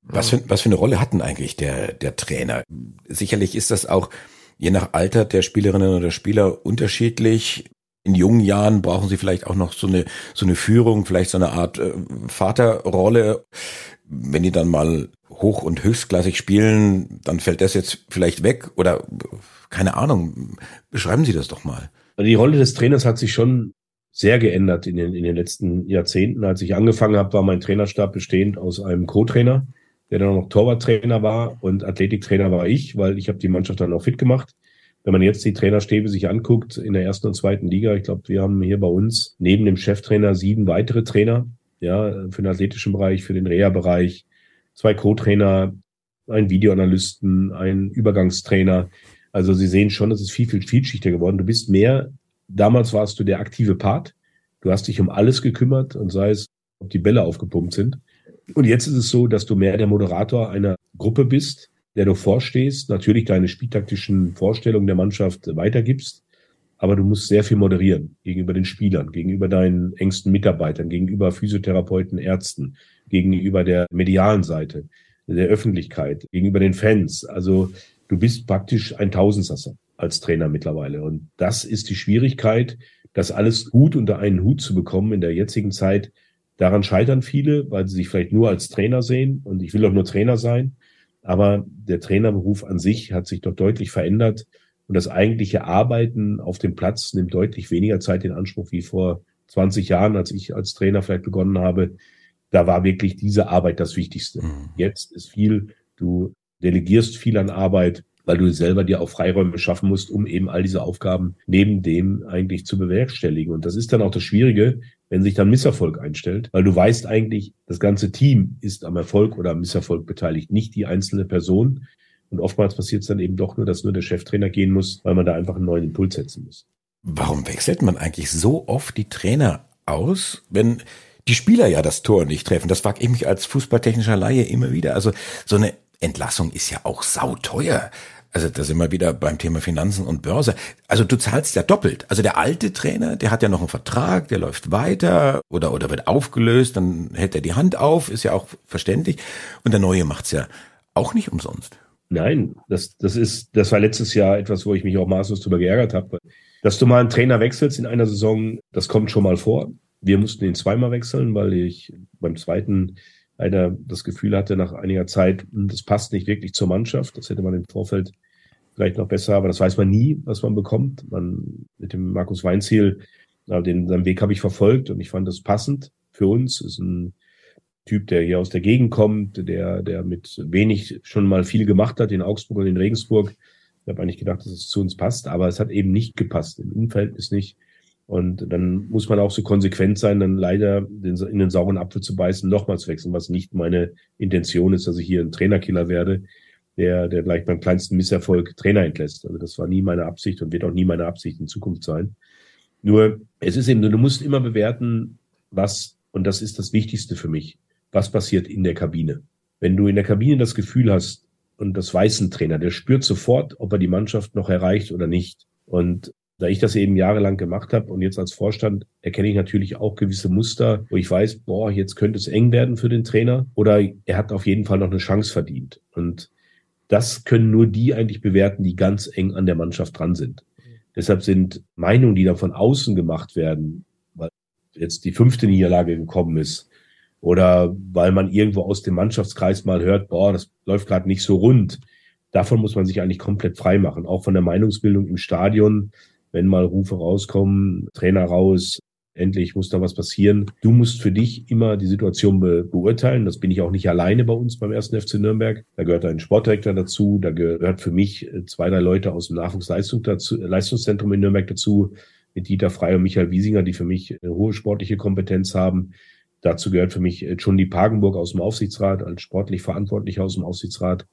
[0.07, 2.63] Was für, was für eine Rolle hatten eigentlich der, der Trainer?
[3.09, 4.11] Sicherlich ist das auch
[4.59, 7.71] je nach Alter der Spielerinnen oder Spieler unterschiedlich.
[8.05, 11.39] In jungen Jahren brauchen sie vielleicht auch noch so eine, so eine Führung, vielleicht so
[11.39, 11.93] eine Art äh,
[12.29, 13.47] Vaterrolle.
[14.05, 19.07] Wenn die dann mal hoch- und höchstklassig spielen, dann fällt das jetzt vielleicht weg oder
[19.71, 20.59] keine Ahnung.
[20.91, 21.91] Beschreiben Sie das doch mal.
[22.17, 23.73] Also die Rolle des Trainers hat sich schon
[24.13, 26.45] sehr geändert in den, in den letzten Jahrzehnten.
[26.45, 29.67] Als ich angefangen habe, war mein Trainerstab bestehend aus einem Co-Trainer,
[30.11, 33.93] der dann noch Torwarttrainer war und Athletiktrainer war ich, weil ich habe die Mannschaft dann
[33.93, 34.55] auch fit gemacht.
[35.03, 38.23] Wenn man jetzt die Trainerstäbe sich anguckt in der ersten und zweiten Liga, ich glaube,
[38.27, 41.47] wir haben hier bei uns neben dem Cheftrainer sieben weitere Trainer,
[41.81, 44.25] ja, für den athletischen Bereich, für den Reha-Bereich,
[44.73, 45.75] zwei Co-Trainer,
[46.29, 48.89] einen Videoanalysten, einen Übergangstrainer.
[49.33, 51.39] Also Sie sehen schon, es ist viel, viel vielschichtiger geworden.
[51.39, 52.11] Du bist mehr,
[52.49, 54.15] damals warst du der aktive Part.
[54.61, 56.47] Du hast dich um alles gekümmert und sei es,
[56.79, 57.99] ob die Bälle aufgepumpt sind.
[58.53, 62.15] Und jetzt ist es so, dass du mehr der Moderator einer Gruppe bist, der du
[62.15, 66.25] vorstehst, natürlich deine spieltaktischen Vorstellungen der Mannschaft weitergibst,
[66.77, 72.19] aber du musst sehr viel moderieren gegenüber den Spielern, gegenüber deinen engsten Mitarbeitern, gegenüber Physiotherapeuten,
[72.19, 72.77] Ärzten,
[73.09, 74.89] gegenüber der medialen Seite,
[75.27, 77.25] der Öffentlichkeit, gegenüber den Fans.
[77.25, 77.71] Also
[78.09, 81.03] du bist praktisch ein Tausendsasser als Trainer mittlerweile.
[81.03, 82.77] Und das ist die Schwierigkeit,
[83.13, 86.13] das alles gut unter einen Hut zu bekommen in der jetzigen Zeit.
[86.57, 89.41] Daran scheitern viele, weil sie sich vielleicht nur als Trainer sehen.
[89.45, 90.77] Und ich will doch nur Trainer sein.
[91.23, 94.47] Aber der Trainerberuf an sich hat sich doch deutlich verändert.
[94.87, 99.23] Und das eigentliche Arbeiten auf dem Platz nimmt deutlich weniger Zeit in Anspruch wie vor
[99.49, 101.97] 20 Jahren, als ich als Trainer vielleicht begonnen habe.
[102.51, 104.43] Da war wirklich diese Arbeit das Wichtigste.
[104.43, 104.71] Mhm.
[104.77, 109.89] Jetzt ist viel, du delegierst viel an Arbeit, weil du selber dir auch Freiräume schaffen
[109.89, 113.53] musst, um eben all diese Aufgaben neben dem eigentlich zu bewerkstelligen.
[113.53, 117.07] Und das ist dann auch das Schwierige, wenn sich dann Misserfolg einstellt, weil du weißt
[117.07, 121.87] eigentlich, das ganze Team ist am Erfolg oder am Misserfolg beteiligt, nicht die einzelne Person.
[122.31, 125.15] Und oftmals passiert es dann eben doch nur, dass nur der Cheftrainer gehen muss, weil
[125.15, 126.67] man da einfach einen neuen Impuls setzen muss.
[127.03, 130.79] Warum wechselt man eigentlich so oft die Trainer aus, wenn
[131.29, 132.69] die Spieler ja das Tor nicht treffen?
[132.69, 134.95] Das frage ich mich als fußballtechnischer Laie immer wieder.
[134.95, 135.13] Also
[135.45, 137.91] so eine Entlassung ist ja auch sauteuer.
[138.35, 140.57] Also da sind wir wieder beim Thema Finanzen und Börse.
[140.89, 142.05] Also du zahlst ja doppelt.
[142.09, 145.89] Also der alte Trainer, der hat ja noch einen Vertrag, der läuft weiter oder, oder
[145.89, 149.19] wird aufgelöst, dann hält er die Hand auf, ist ja auch verständlich.
[149.63, 150.49] Und der neue macht's ja
[150.95, 151.79] auch nicht umsonst.
[152.09, 155.59] Nein, das, das ist, das war letztes Jahr etwas, wo ich mich auch maßlos drüber
[155.59, 156.19] geärgert habe.
[156.63, 159.71] Dass du mal einen Trainer wechselst in einer Saison, das kommt schon mal vor.
[160.01, 162.97] Wir mussten ihn zweimal wechseln, weil ich beim zweiten
[163.37, 167.17] einer das Gefühl hatte nach einiger Zeit, hm, das passt nicht wirklich zur Mannschaft.
[167.17, 168.13] Das hätte man im Vorfeld
[168.75, 171.11] vielleicht noch besser, aber das weiß man nie, was man bekommt.
[171.11, 173.01] Man mit dem Markus Weinziel,
[173.47, 176.61] den seinen Weg habe ich verfolgt und ich fand das passend für uns.
[176.61, 177.13] Ist ein
[177.87, 182.01] Typ, der hier aus der Gegend kommt, der, der mit wenig schon mal viel gemacht
[182.01, 183.35] hat in Augsburg und in Regensburg.
[183.85, 186.59] Ich habe eigentlich gedacht, dass es zu uns passt, aber es hat eben nicht gepasst,
[186.59, 187.59] im Umverhältnis nicht.
[188.07, 192.03] Und dann muss man auch so konsequent sein, dann leider den, in den sauren Apfel
[192.03, 196.23] zu beißen, nochmals wechseln, was nicht meine Intention ist, dass ich hier ein Trainerkiller werde,
[196.77, 199.25] der, der gleich beim kleinsten Misserfolg Trainer entlässt.
[199.25, 202.15] Also das war nie meine Absicht und wird auch nie meine Absicht in Zukunft sein.
[202.83, 205.19] Nur, es ist eben, du musst immer bewerten,
[205.51, 207.57] was, und das ist das Wichtigste für mich,
[207.91, 209.23] was passiert in der Kabine.
[209.61, 211.25] Wenn du in der Kabine das Gefühl hast,
[211.57, 215.07] und das weiß ein Trainer, der spürt sofort, ob er die Mannschaft noch erreicht oder
[215.07, 215.47] nicht.
[215.67, 216.13] Und
[216.45, 219.95] da ich das eben jahrelang gemacht habe und jetzt als Vorstand erkenne ich natürlich auch
[219.95, 223.81] gewisse Muster, wo ich weiß, boah, jetzt könnte es eng werden für den Trainer oder
[224.05, 225.81] er hat auf jeden Fall noch eine Chance verdient.
[225.93, 226.31] Und
[226.89, 230.45] das können nur die eigentlich bewerten, die ganz eng an der Mannschaft dran sind.
[230.95, 234.29] Deshalb sind Meinungen, die da von außen gemacht werden, weil
[234.75, 236.69] jetzt die fünfte Niederlage gekommen ist
[237.23, 241.37] oder weil man irgendwo aus dem Mannschaftskreis mal hört, boah, das läuft gerade nicht so
[241.37, 241.81] rund.
[242.33, 244.05] Davon muss man sich eigentlich komplett frei machen.
[244.05, 245.91] Auch von der Meinungsbildung im Stadion
[246.35, 248.81] wenn mal Rufe rauskommen, Trainer raus,
[249.15, 250.51] endlich muss da was passieren.
[250.63, 253.25] Du musst für dich immer die Situation be beurteilen.
[253.25, 255.65] Das bin ich auch nicht alleine bei uns beim ersten FC Nürnberg.
[255.77, 257.21] Da gehört ein Sportdirektor dazu.
[257.23, 261.93] Da gehört für mich äh, zwei, drei Leute aus dem Nachwuchsleistungszentrum in Nürnberg dazu,
[262.35, 265.93] mit Dieter Frey und Michael Wiesinger, die für mich hohe sportliche Kompetenz haben.
[266.41, 270.43] Dazu gehört für mich schon die Pagenburg aus dem Aufsichtsrat als sportlich Verantwortlicher aus dem
[270.43, 271.07] Aufsichtsrat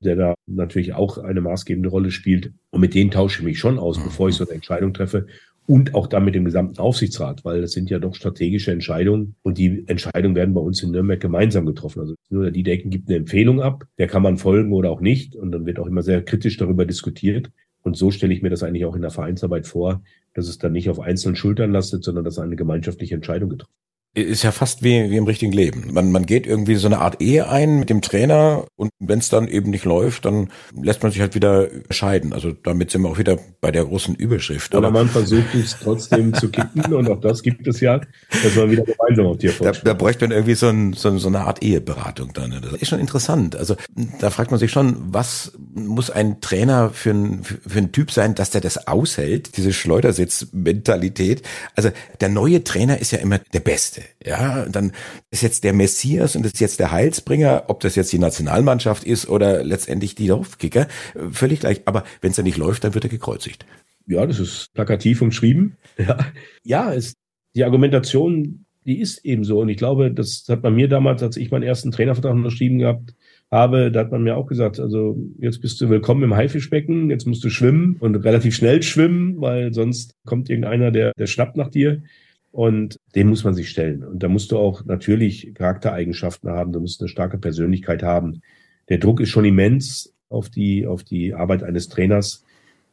[0.00, 2.52] der da natürlich auch eine maßgebende Rolle spielt.
[2.70, 5.26] Und mit denen tausche ich mich schon aus, bevor ich so eine Entscheidung treffe.
[5.66, 9.58] Und auch dann mit dem gesamten Aufsichtsrat, weil das sind ja doch strategische Entscheidungen und
[9.58, 12.00] die Entscheidungen werden bei uns in Nürnberg gemeinsam getroffen.
[12.00, 15.36] Also nur der Diedecken gibt eine Empfehlung ab, der kann man folgen oder auch nicht
[15.36, 17.50] und dann wird auch immer sehr kritisch darüber diskutiert.
[17.82, 20.72] Und so stelle ich mir das eigentlich auch in der Vereinsarbeit vor, dass es dann
[20.72, 23.74] nicht auf einzelnen Schultern lastet, sondern dass eine gemeinschaftliche Entscheidung getroffen
[24.14, 25.92] ist ja fast wie, wie im richtigen Leben.
[25.92, 29.28] Man, man geht irgendwie so eine Art Ehe ein mit dem Trainer und wenn es
[29.28, 32.32] dann eben nicht läuft, dann lässt man sich halt wieder scheiden.
[32.32, 34.74] Also damit sind wir auch wieder bei der großen Überschrift.
[34.74, 38.00] Aber, Aber man versucht es trotzdem zu kippen und auch das gibt es ja,
[38.42, 41.28] dass man wieder gemeinsam auf die da, da bräuchte man irgendwie so, ein, so, so
[41.28, 42.58] eine Art Eheberatung dann.
[42.60, 43.56] Das ist schon interessant.
[43.56, 43.76] Also
[44.20, 48.34] da fragt man sich schon, was muss ein Trainer für ein, für ein Typ sein,
[48.34, 51.42] dass der das aushält, diese Schleudersitz-Mentalität.
[51.76, 51.90] Also
[52.20, 54.07] der neue Trainer ist ja immer der Beste.
[54.24, 54.92] Ja, dann
[55.30, 59.28] ist jetzt der Messias und ist jetzt der Heilsbringer, ob das jetzt die Nationalmannschaft ist
[59.28, 60.88] oder letztendlich die Dorfkicker,
[61.30, 61.82] völlig gleich.
[61.84, 63.64] Aber wenn es ja nicht läuft, dann wird er gekreuzigt.
[64.06, 65.76] Ja, das ist plakativ umschrieben.
[65.98, 66.18] Ja,
[66.64, 67.16] ja ist,
[67.54, 69.60] die Argumentation, die ist eben so.
[69.60, 73.14] Und ich glaube, das hat man mir damals, als ich meinen ersten Trainervertrag unterschrieben gehabt
[73.50, 77.26] habe, da hat man mir auch gesagt, also jetzt bist du willkommen im Haifischbecken, jetzt
[77.26, 81.68] musst du schwimmen und relativ schnell schwimmen, weil sonst kommt irgendeiner, der, der schnappt nach
[81.68, 82.02] dir.
[82.50, 84.02] Und dem muss man sich stellen.
[84.02, 88.40] Und da musst du auch natürlich Charaktereigenschaften haben, du musst eine starke Persönlichkeit haben.
[88.88, 92.44] Der Druck ist schon immens auf die, auf die Arbeit eines Trainers,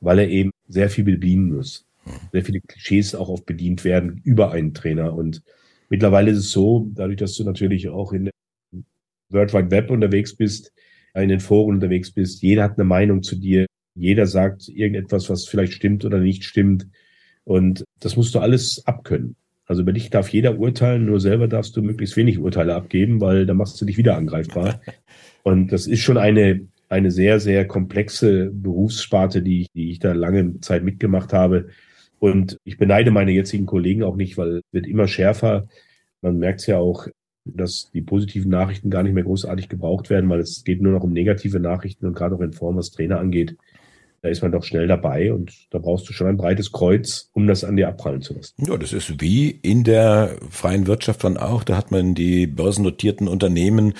[0.01, 1.85] weil er eben sehr viel bedienen muss.
[2.31, 5.13] Sehr viele Klischees auch oft bedient werden über einen Trainer.
[5.13, 5.41] Und
[5.89, 8.29] mittlerweile ist es so, dadurch, dass du natürlich auch in
[9.29, 10.71] World Wide Web unterwegs bist,
[11.15, 13.65] in den Foren unterwegs bist, jeder hat eine Meinung zu dir,
[13.95, 16.87] jeder sagt irgendetwas, was vielleicht stimmt oder nicht stimmt.
[17.45, 19.35] Und das musst du alles abkönnen.
[19.65, 23.45] Also über dich darf jeder urteilen, nur selber darfst du möglichst wenig Urteile abgeben, weil
[23.45, 24.81] dann machst du dich wieder angreifbar.
[25.43, 30.13] Und das ist schon eine, eine sehr, sehr komplexe Berufssparte, die ich, die ich da
[30.13, 31.69] lange Zeit mitgemacht habe.
[32.19, 35.67] Und ich beneide meine jetzigen Kollegen auch nicht, weil es wird immer schärfer.
[36.21, 37.07] Man merkt es ja auch,
[37.45, 41.03] dass die positiven Nachrichten gar nicht mehr großartig gebraucht werden, weil es geht nur noch
[41.03, 43.55] um negative Nachrichten und gerade auch in Form, was Trainer angeht,
[44.25, 47.45] da ist man doch schnell dabei und da brauchst du schon ein breites Kreuz, um
[47.45, 48.55] das an dir abprallen zu lassen.
[48.57, 51.63] Ja, das ist wie in der freien Wirtschaft dann auch.
[51.63, 53.93] Da hat man die börsennotierten Unternehmen,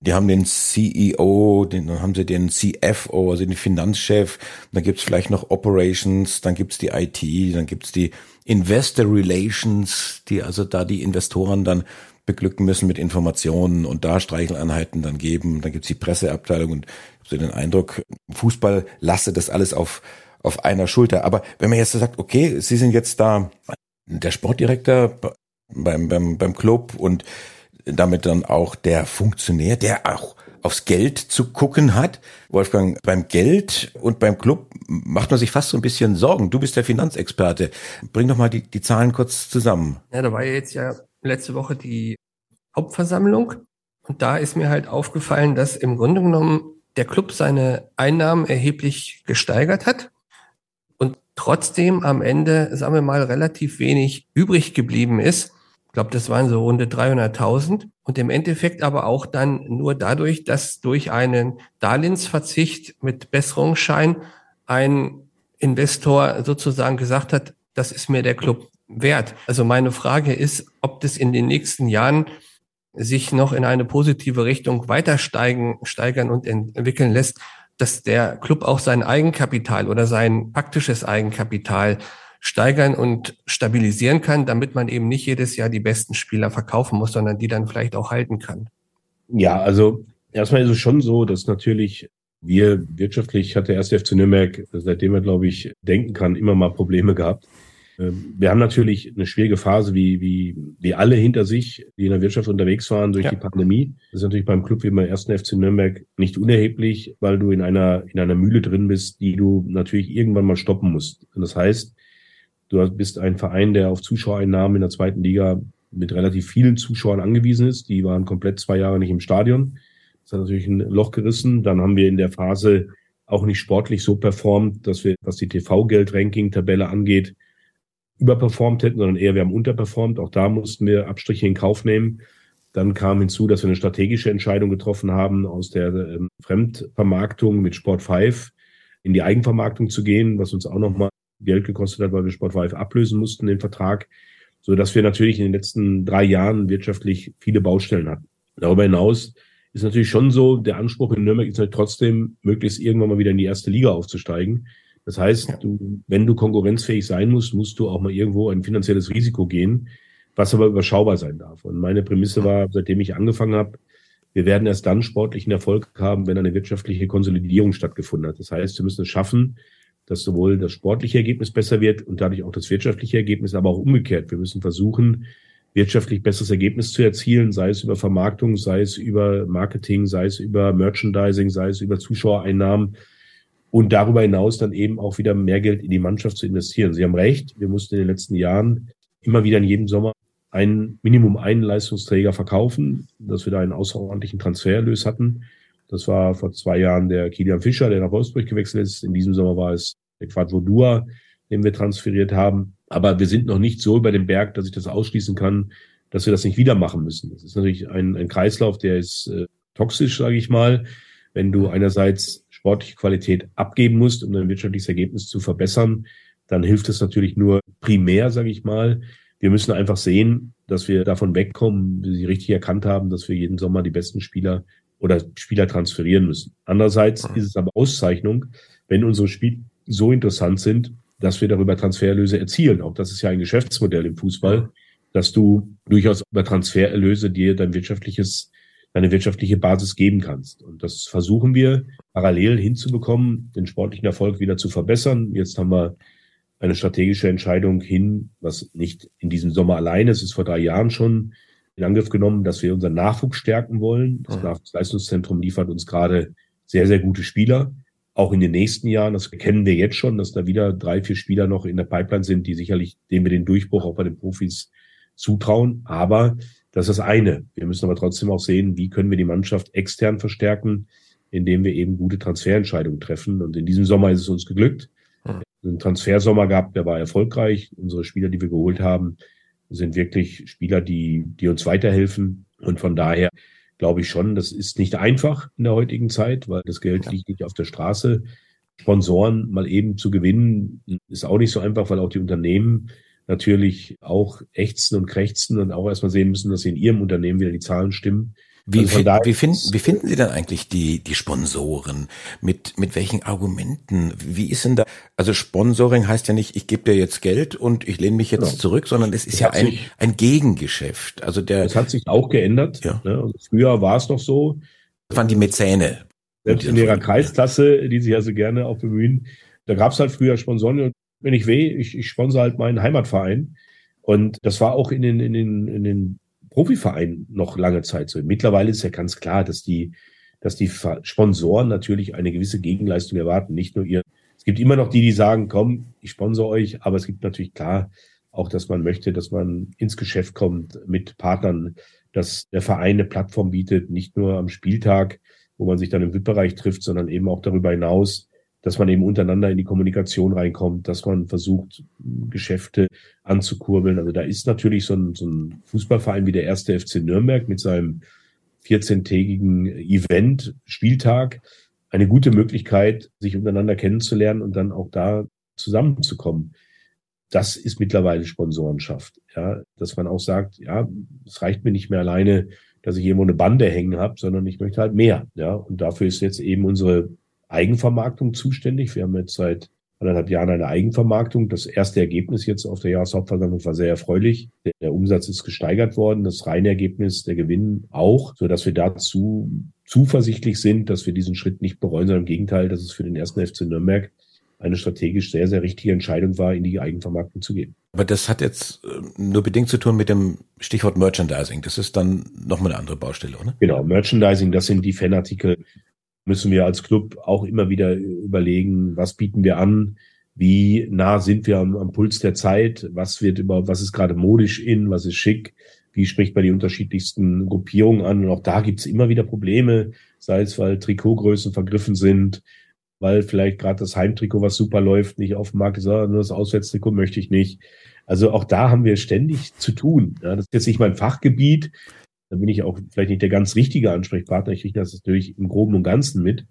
[0.00, 4.38] die haben den CEO, den, dann haben sie den CFO, also den Finanzchef,
[4.72, 7.22] dann gibt's vielleicht noch Operations, dann gibt's die IT,
[7.54, 8.10] dann gibt's die
[8.46, 11.84] Investor Relations, die also da die Investoren dann
[12.26, 15.60] beglücken müssen mit Informationen und da Streicheleinheiten dann geben.
[15.60, 20.02] Dann gibt's die Presseabteilung und ich habe so den Eindruck, Fußball lasse das alles auf,
[20.42, 21.24] auf einer Schulter.
[21.24, 23.50] Aber wenn man jetzt so sagt, okay, Sie sind jetzt da
[24.06, 25.18] der Sportdirektor
[25.74, 27.24] beim, beim, beim Club und
[27.84, 32.20] damit dann auch der Funktionär, der auch aufs Geld zu gucken hat.
[32.48, 36.50] Wolfgang, beim Geld und beim Club macht man sich fast so ein bisschen Sorgen.
[36.50, 37.70] Du bist der Finanzexperte.
[38.12, 39.98] Bring doch mal die, die Zahlen kurz zusammen.
[40.12, 42.16] Ja, da war ja jetzt ja letzte Woche die
[42.76, 43.54] Hauptversammlung.
[44.02, 49.22] Und da ist mir halt aufgefallen, dass im Grunde genommen der Club seine Einnahmen erheblich
[49.26, 50.10] gesteigert hat
[50.98, 55.52] und trotzdem am Ende, sagen wir mal, relativ wenig übrig geblieben ist.
[55.86, 60.44] Ich glaube, das waren so runde 300.000 und im Endeffekt aber auch dann nur dadurch,
[60.44, 64.16] dass durch einen Darlehensverzicht mit Besserungsschein
[64.66, 69.34] ein Investor sozusagen gesagt hat, das ist mir der Club wert.
[69.46, 72.26] Also meine Frage ist, ob das in den nächsten Jahren
[72.94, 77.40] sich noch in eine positive Richtung weiter steigen, steigern und entwickeln lässt,
[77.78, 81.98] dass der Club auch sein Eigenkapital oder sein praktisches Eigenkapital
[82.38, 87.12] steigern und stabilisieren kann, damit man eben nicht jedes Jahr die besten Spieler verkaufen muss,
[87.12, 88.68] sondern die dann vielleicht auch halten kann.
[89.28, 94.12] Ja, also erstmal ist es schon so, dass natürlich wir wirtschaftlich hat der erste FC
[94.12, 97.46] Nürnberg, seitdem er, glaube ich, denken kann, immer mal Probleme gehabt.
[98.02, 102.10] Ähm, wir haben natürlich eine schwierige Phase, wie, wie, wie alle hinter sich, die in
[102.10, 103.30] der Wirtschaft unterwegs waren durch ja.
[103.30, 103.94] die Pandemie.
[104.10, 107.62] Das ist natürlich beim Club wie beim ersten FC Nürnberg nicht unerheblich, weil du in
[107.62, 111.26] einer, in einer Mühle drin bist, die du natürlich irgendwann mal stoppen musst.
[111.34, 111.94] Und das heißt,
[112.70, 115.60] du bist ein Verein, der auf Zuschauereinnahmen in der zweiten Liga
[115.90, 117.88] mit relativ vielen Zuschauern angewiesen ist.
[117.88, 119.78] Die waren komplett zwei Jahre nicht im Stadion.
[120.24, 121.62] Das hat natürlich ein Loch gerissen.
[121.62, 122.88] Dann haben wir in der Phase
[123.26, 127.34] auch nicht sportlich so performt, dass wir, was die TV-Geld-Ranking-Tabelle angeht,
[128.22, 130.20] überperformt hätten, sondern eher wir haben unterperformt.
[130.20, 132.22] Auch da mussten wir Abstriche in Kauf nehmen.
[132.72, 137.74] Dann kam hinzu, dass wir eine strategische Entscheidung getroffen haben, aus der ähm, Fremdvermarktung mit
[137.74, 138.52] Sport 5
[139.02, 142.52] in die Eigenvermarktung zu gehen, was uns auch nochmal Geld gekostet hat, weil wir Sport
[142.52, 144.08] 5 ablösen mussten, den Vertrag,
[144.60, 148.28] so dass wir natürlich in den letzten drei Jahren wirtschaftlich viele Baustellen hatten.
[148.56, 149.34] Darüber hinaus
[149.72, 153.32] ist natürlich schon so, der Anspruch in Nürnberg ist halt trotzdem, möglichst irgendwann mal wieder
[153.32, 154.68] in die erste Liga aufzusteigen.
[155.04, 159.10] Das heißt, du, wenn du konkurrenzfähig sein musst, musst du auch mal irgendwo ein finanzielles
[159.10, 159.88] Risiko gehen,
[160.36, 161.64] was aber überschaubar sein darf.
[161.64, 163.78] Und meine Prämisse war, seitdem ich angefangen habe,
[164.32, 168.38] wir werden erst dann sportlichen Erfolg haben, wenn eine wirtschaftliche Konsolidierung stattgefunden hat.
[168.38, 169.58] Das heißt, wir müssen es schaffen,
[170.06, 173.78] dass sowohl das sportliche Ergebnis besser wird und dadurch auch das wirtschaftliche Ergebnis, aber auch
[173.78, 174.30] umgekehrt.
[174.30, 175.26] Wir müssen versuchen,
[175.74, 180.38] wirtschaftlich besseres Ergebnis zu erzielen, sei es über Vermarktung, sei es über Marketing, sei es
[180.38, 182.96] über Merchandising, sei es über Zuschauereinnahmen
[183.72, 186.92] und darüber hinaus dann eben auch wieder mehr Geld in die Mannschaft zu investieren.
[186.92, 188.90] Sie haben recht, wir mussten in den letzten Jahren
[189.22, 190.12] immer wieder in jedem Sommer
[190.50, 195.44] ein Minimum einen Leistungsträger verkaufen, dass wir da einen außerordentlichen Transfererlös hatten.
[195.88, 199.04] Das war vor zwei Jahren der Kilian Fischer, der nach Wolfsburg gewechselt ist.
[199.04, 201.06] In diesem Sommer war es der Quadvodua,
[201.50, 202.74] den wir transferiert haben.
[202.90, 205.72] Aber wir sind noch nicht so über den Berg, dass ich das ausschließen kann,
[206.10, 207.30] dass wir das nicht wieder machen müssen.
[207.30, 210.84] Das ist natürlich ein, ein Kreislauf, der ist äh, toxisch, sage ich mal.
[211.32, 216.06] Wenn du einerseits sportliche Qualität abgeben musst, um dein wirtschaftliches Ergebnis zu verbessern,
[216.46, 219.00] dann hilft es natürlich nur primär, sage ich mal,
[219.40, 223.34] wir müssen einfach sehen, dass wir davon wegkommen, wie Sie richtig erkannt haben, dass wir
[223.34, 224.64] jeden Sommer die besten Spieler
[225.00, 226.54] oder Spieler transferieren müssen.
[226.64, 227.36] Andererseits mhm.
[227.36, 228.44] ist es aber Auszeichnung,
[228.86, 232.80] wenn unsere Spiele so interessant sind, dass wir darüber Transfererlöse erzielen.
[232.80, 234.70] Auch das ist ja ein Geschäftsmodell im Fußball,
[235.12, 238.52] dass du durchaus über Transfererlöse dir dein wirtschaftliches,
[238.92, 240.62] deine wirtschaftliche Basis geben kannst.
[240.62, 245.32] Und das versuchen wir parallel hinzubekommen, den sportlichen Erfolg wieder zu verbessern.
[245.34, 245.96] Jetzt haben wir
[246.58, 250.90] eine strategische Entscheidung hin, was nicht in diesem Sommer alleine, es ist vor drei Jahren
[250.90, 251.34] schon
[251.74, 254.22] in Angriff genommen, dass wir unseren Nachwuchs stärken wollen.
[254.24, 254.44] Das mhm.
[254.44, 256.34] Nachwuchsleistungszentrum liefert uns gerade
[256.66, 257.74] sehr, sehr gute Spieler.
[258.14, 261.16] Auch in den nächsten Jahren, das kennen wir jetzt schon, dass da wieder drei, vier
[261.16, 264.18] Spieler noch in der Pipeline sind, die sicherlich, denen wir den Durchbruch auch bei den
[264.18, 264.70] Profis
[265.16, 265.80] zutrauen.
[265.84, 266.36] Aber
[266.72, 267.44] das ist das eine.
[267.54, 270.88] Wir müssen aber trotzdem auch sehen, wie können wir die Mannschaft extern verstärken,
[271.30, 273.40] indem wir eben gute Transferentscheidungen treffen.
[273.42, 274.88] Und in diesem Sommer ist es uns geglückt
[275.64, 277.70] einen Transfersommer gehabt, der war erfolgreich.
[277.76, 279.16] Unsere Spieler, die wir geholt haben,
[279.70, 282.46] sind wirklich Spieler, die, die uns weiterhelfen.
[282.60, 283.30] Und von daher
[283.78, 287.28] glaube ich schon, das ist nicht einfach in der heutigen Zeit, weil das Geld liegt
[287.28, 288.22] nicht auf der Straße.
[288.80, 292.90] Sponsoren mal eben zu gewinnen, ist auch nicht so einfach, weil auch die Unternehmen
[293.32, 297.40] natürlich auch ächzen und krächzen und auch erstmal sehen müssen, dass sie in ihrem Unternehmen
[297.40, 298.34] wieder die Zahlen stimmen.
[298.64, 302.06] Wie, also wie, finden, wie finden Sie denn eigentlich die, die Sponsoren?
[302.40, 304.12] Mit, mit welchen Argumenten?
[304.24, 304.84] Wie ist denn da?
[305.16, 308.44] Also Sponsoring heißt ja nicht, ich gebe dir jetzt Geld und ich lehne mich jetzt
[308.44, 308.56] genau.
[308.56, 311.24] zurück, sondern es ist das ja ein, sich, ein Gegengeschäft.
[311.24, 311.64] Also der.
[311.64, 312.84] Das hat sich auch geändert.
[312.84, 313.00] Ja.
[313.02, 313.16] Ne?
[313.16, 314.60] Also früher war es noch so.
[315.08, 316.06] Das waren die Mäzene.
[316.44, 319.26] Selbst in ihrer Kreisklasse, die sich also gerne auch bemühen,
[319.66, 320.92] da gab es halt früher Sponsoren.
[321.22, 323.56] Wenn ich weh, ich, ich sponsor halt meinen Heimatverein.
[324.02, 326.18] Und das war auch in den, in den, in den
[326.50, 328.22] Profiverein noch lange Zeit so.
[328.22, 329.92] Mittlerweile ist ja ganz klar, dass die,
[330.40, 334.02] dass die Sponsoren natürlich eine gewisse Gegenleistung erwarten, nicht nur ihr.
[334.36, 337.54] Es gibt immer noch die, die sagen, komm, ich sponsor euch, aber es gibt natürlich
[337.54, 337.90] klar
[338.32, 341.76] auch, dass man möchte, dass man ins Geschäft kommt mit Partnern,
[342.12, 345.20] dass der Verein eine Plattform bietet, nicht nur am Spieltag,
[345.58, 348.30] wo man sich dann im VIP-Bereich trifft, sondern eben auch darüber hinaus,
[348.62, 351.82] dass man eben untereinander in die Kommunikation reinkommt, dass man versucht,
[352.30, 352.86] Geschäfte
[353.24, 353.98] anzukurbeln.
[353.98, 357.60] Also da ist natürlich so ein, so ein Fußballverein wie der erste FC Nürnberg mit
[357.60, 358.02] seinem
[358.64, 361.40] 14-tägigen Event, Spieltag,
[361.90, 366.54] eine gute Möglichkeit, sich untereinander kennenzulernen und dann auch da zusammenzukommen.
[367.30, 370.88] Das ist mittlerweile Sponsorenschaft, ja, dass man auch sagt, ja,
[371.26, 372.48] es reicht mir nicht mehr alleine,
[372.82, 375.54] dass ich irgendwo eine Bande hängen habe, sondern ich möchte halt mehr, ja.
[375.54, 377.08] Und dafür ist jetzt eben unsere
[377.52, 378.94] Eigenvermarktung zuständig.
[378.94, 381.48] Wir haben jetzt seit anderthalb Jahren eine Eigenvermarktung.
[381.48, 384.48] Das erste Ergebnis jetzt auf der Jahreshauptversammlung war sehr erfreulich.
[384.64, 388.74] Der, der Umsatz ist gesteigert worden, das reine Ergebnis, der Gewinn auch, so dass wir
[388.74, 389.50] dazu
[389.84, 393.16] zuversichtlich sind, dass wir diesen Schritt nicht bereuen, sondern im Gegenteil, dass es für den
[393.16, 394.10] ersten FC Nürnberg
[394.58, 397.74] eine strategisch sehr, sehr richtige Entscheidung war, in die Eigenvermarktung zu gehen.
[397.92, 401.62] Aber das hat jetzt äh, nur bedingt zu tun mit dem Stichwort Merchandising.
[401.62, 403.54] Das ist dann nochmal eine andere Baustelle, oder?
[403.60, 405.58] Genau, Merchandising, das sind die Fanartikel,
[406.24, 409.96] müssen wir als Club auch immer wieder überlegen, was bieten wir an,
[410.34, 414.14] wie nah sind wir am, am Puls der Zeit, was wird über, was ist gerade
[414.14, 415.54] modisch in, was ist schick,
[415.92, 418.24] wie spricht man die unterschiedlichsten Gruppierungen an.
[418.24, 422.42] Und auch da gibt's immer wieder Probleme, sei es, weil Trikotgrößen vergriffen sind,
[422.98, 426.30] weil vielleicht gerade das Heimtrikot, was super läuft, nicht auf dem Markt ist, nur das
[426.30, 427.60] Auswärtstrikot möchte ich nicht.
[428.06, 430.14] Also auch da haben wir ständig zu tun.
[430.22, 431.72] Ja, das ist jetzt nicht mein Fachgebiet,
[432.32, 434.54] da bin ich auch vielleicht nicht der ganz richtige Ansprechpartner.
[434.54, 436.46] Ich kriege das natürlich im Groben und Ganzen mit.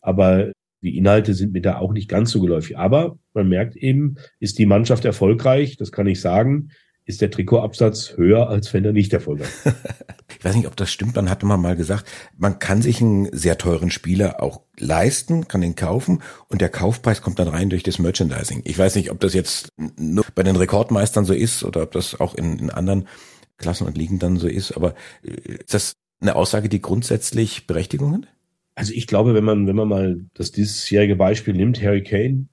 [0.00, 2.78] Aber die Inhalte sind mir da auch nicht ganz so geläufig.
[2.78, 5.76] Aber man merkt eben, ist die Mannschaft erfolgreich?
[5.76, 6.70] Das kann ich sagen.
[7.04, 9.74] Ist der Trikotabsatz höher, als wenn er nicht erfolgreich ist?
[10.38, 11.16] ich weiß nicht, ob das stimmt.
[11.16, 12.06] Man hatte mal gesagt,
[12.38, 17.20] man kann sich einen sehr teuren Spieler auch leisten, kann ihn kaufen und der Kaufpreis
[17.20, 18.62] kommt dann rein durch das Merchandising.
[18.64, 22.18] Ich weiß nicht, ob das jetzt nur bei den Rekordmeistern so ist oder ob das
[22.18, 23.06] auch in, in anderen
[23.58, 24.72] Klassen und Ligen dann so ist.
[24.72, 28.28] Aber äh, ist das eine Aussage, die grundsätzlich Berechtigung hat?
[28.74, 32.46] Also ich glaube, wenn man, wenn man mal das diesjährige Beispiel nimmt, Harry Kane,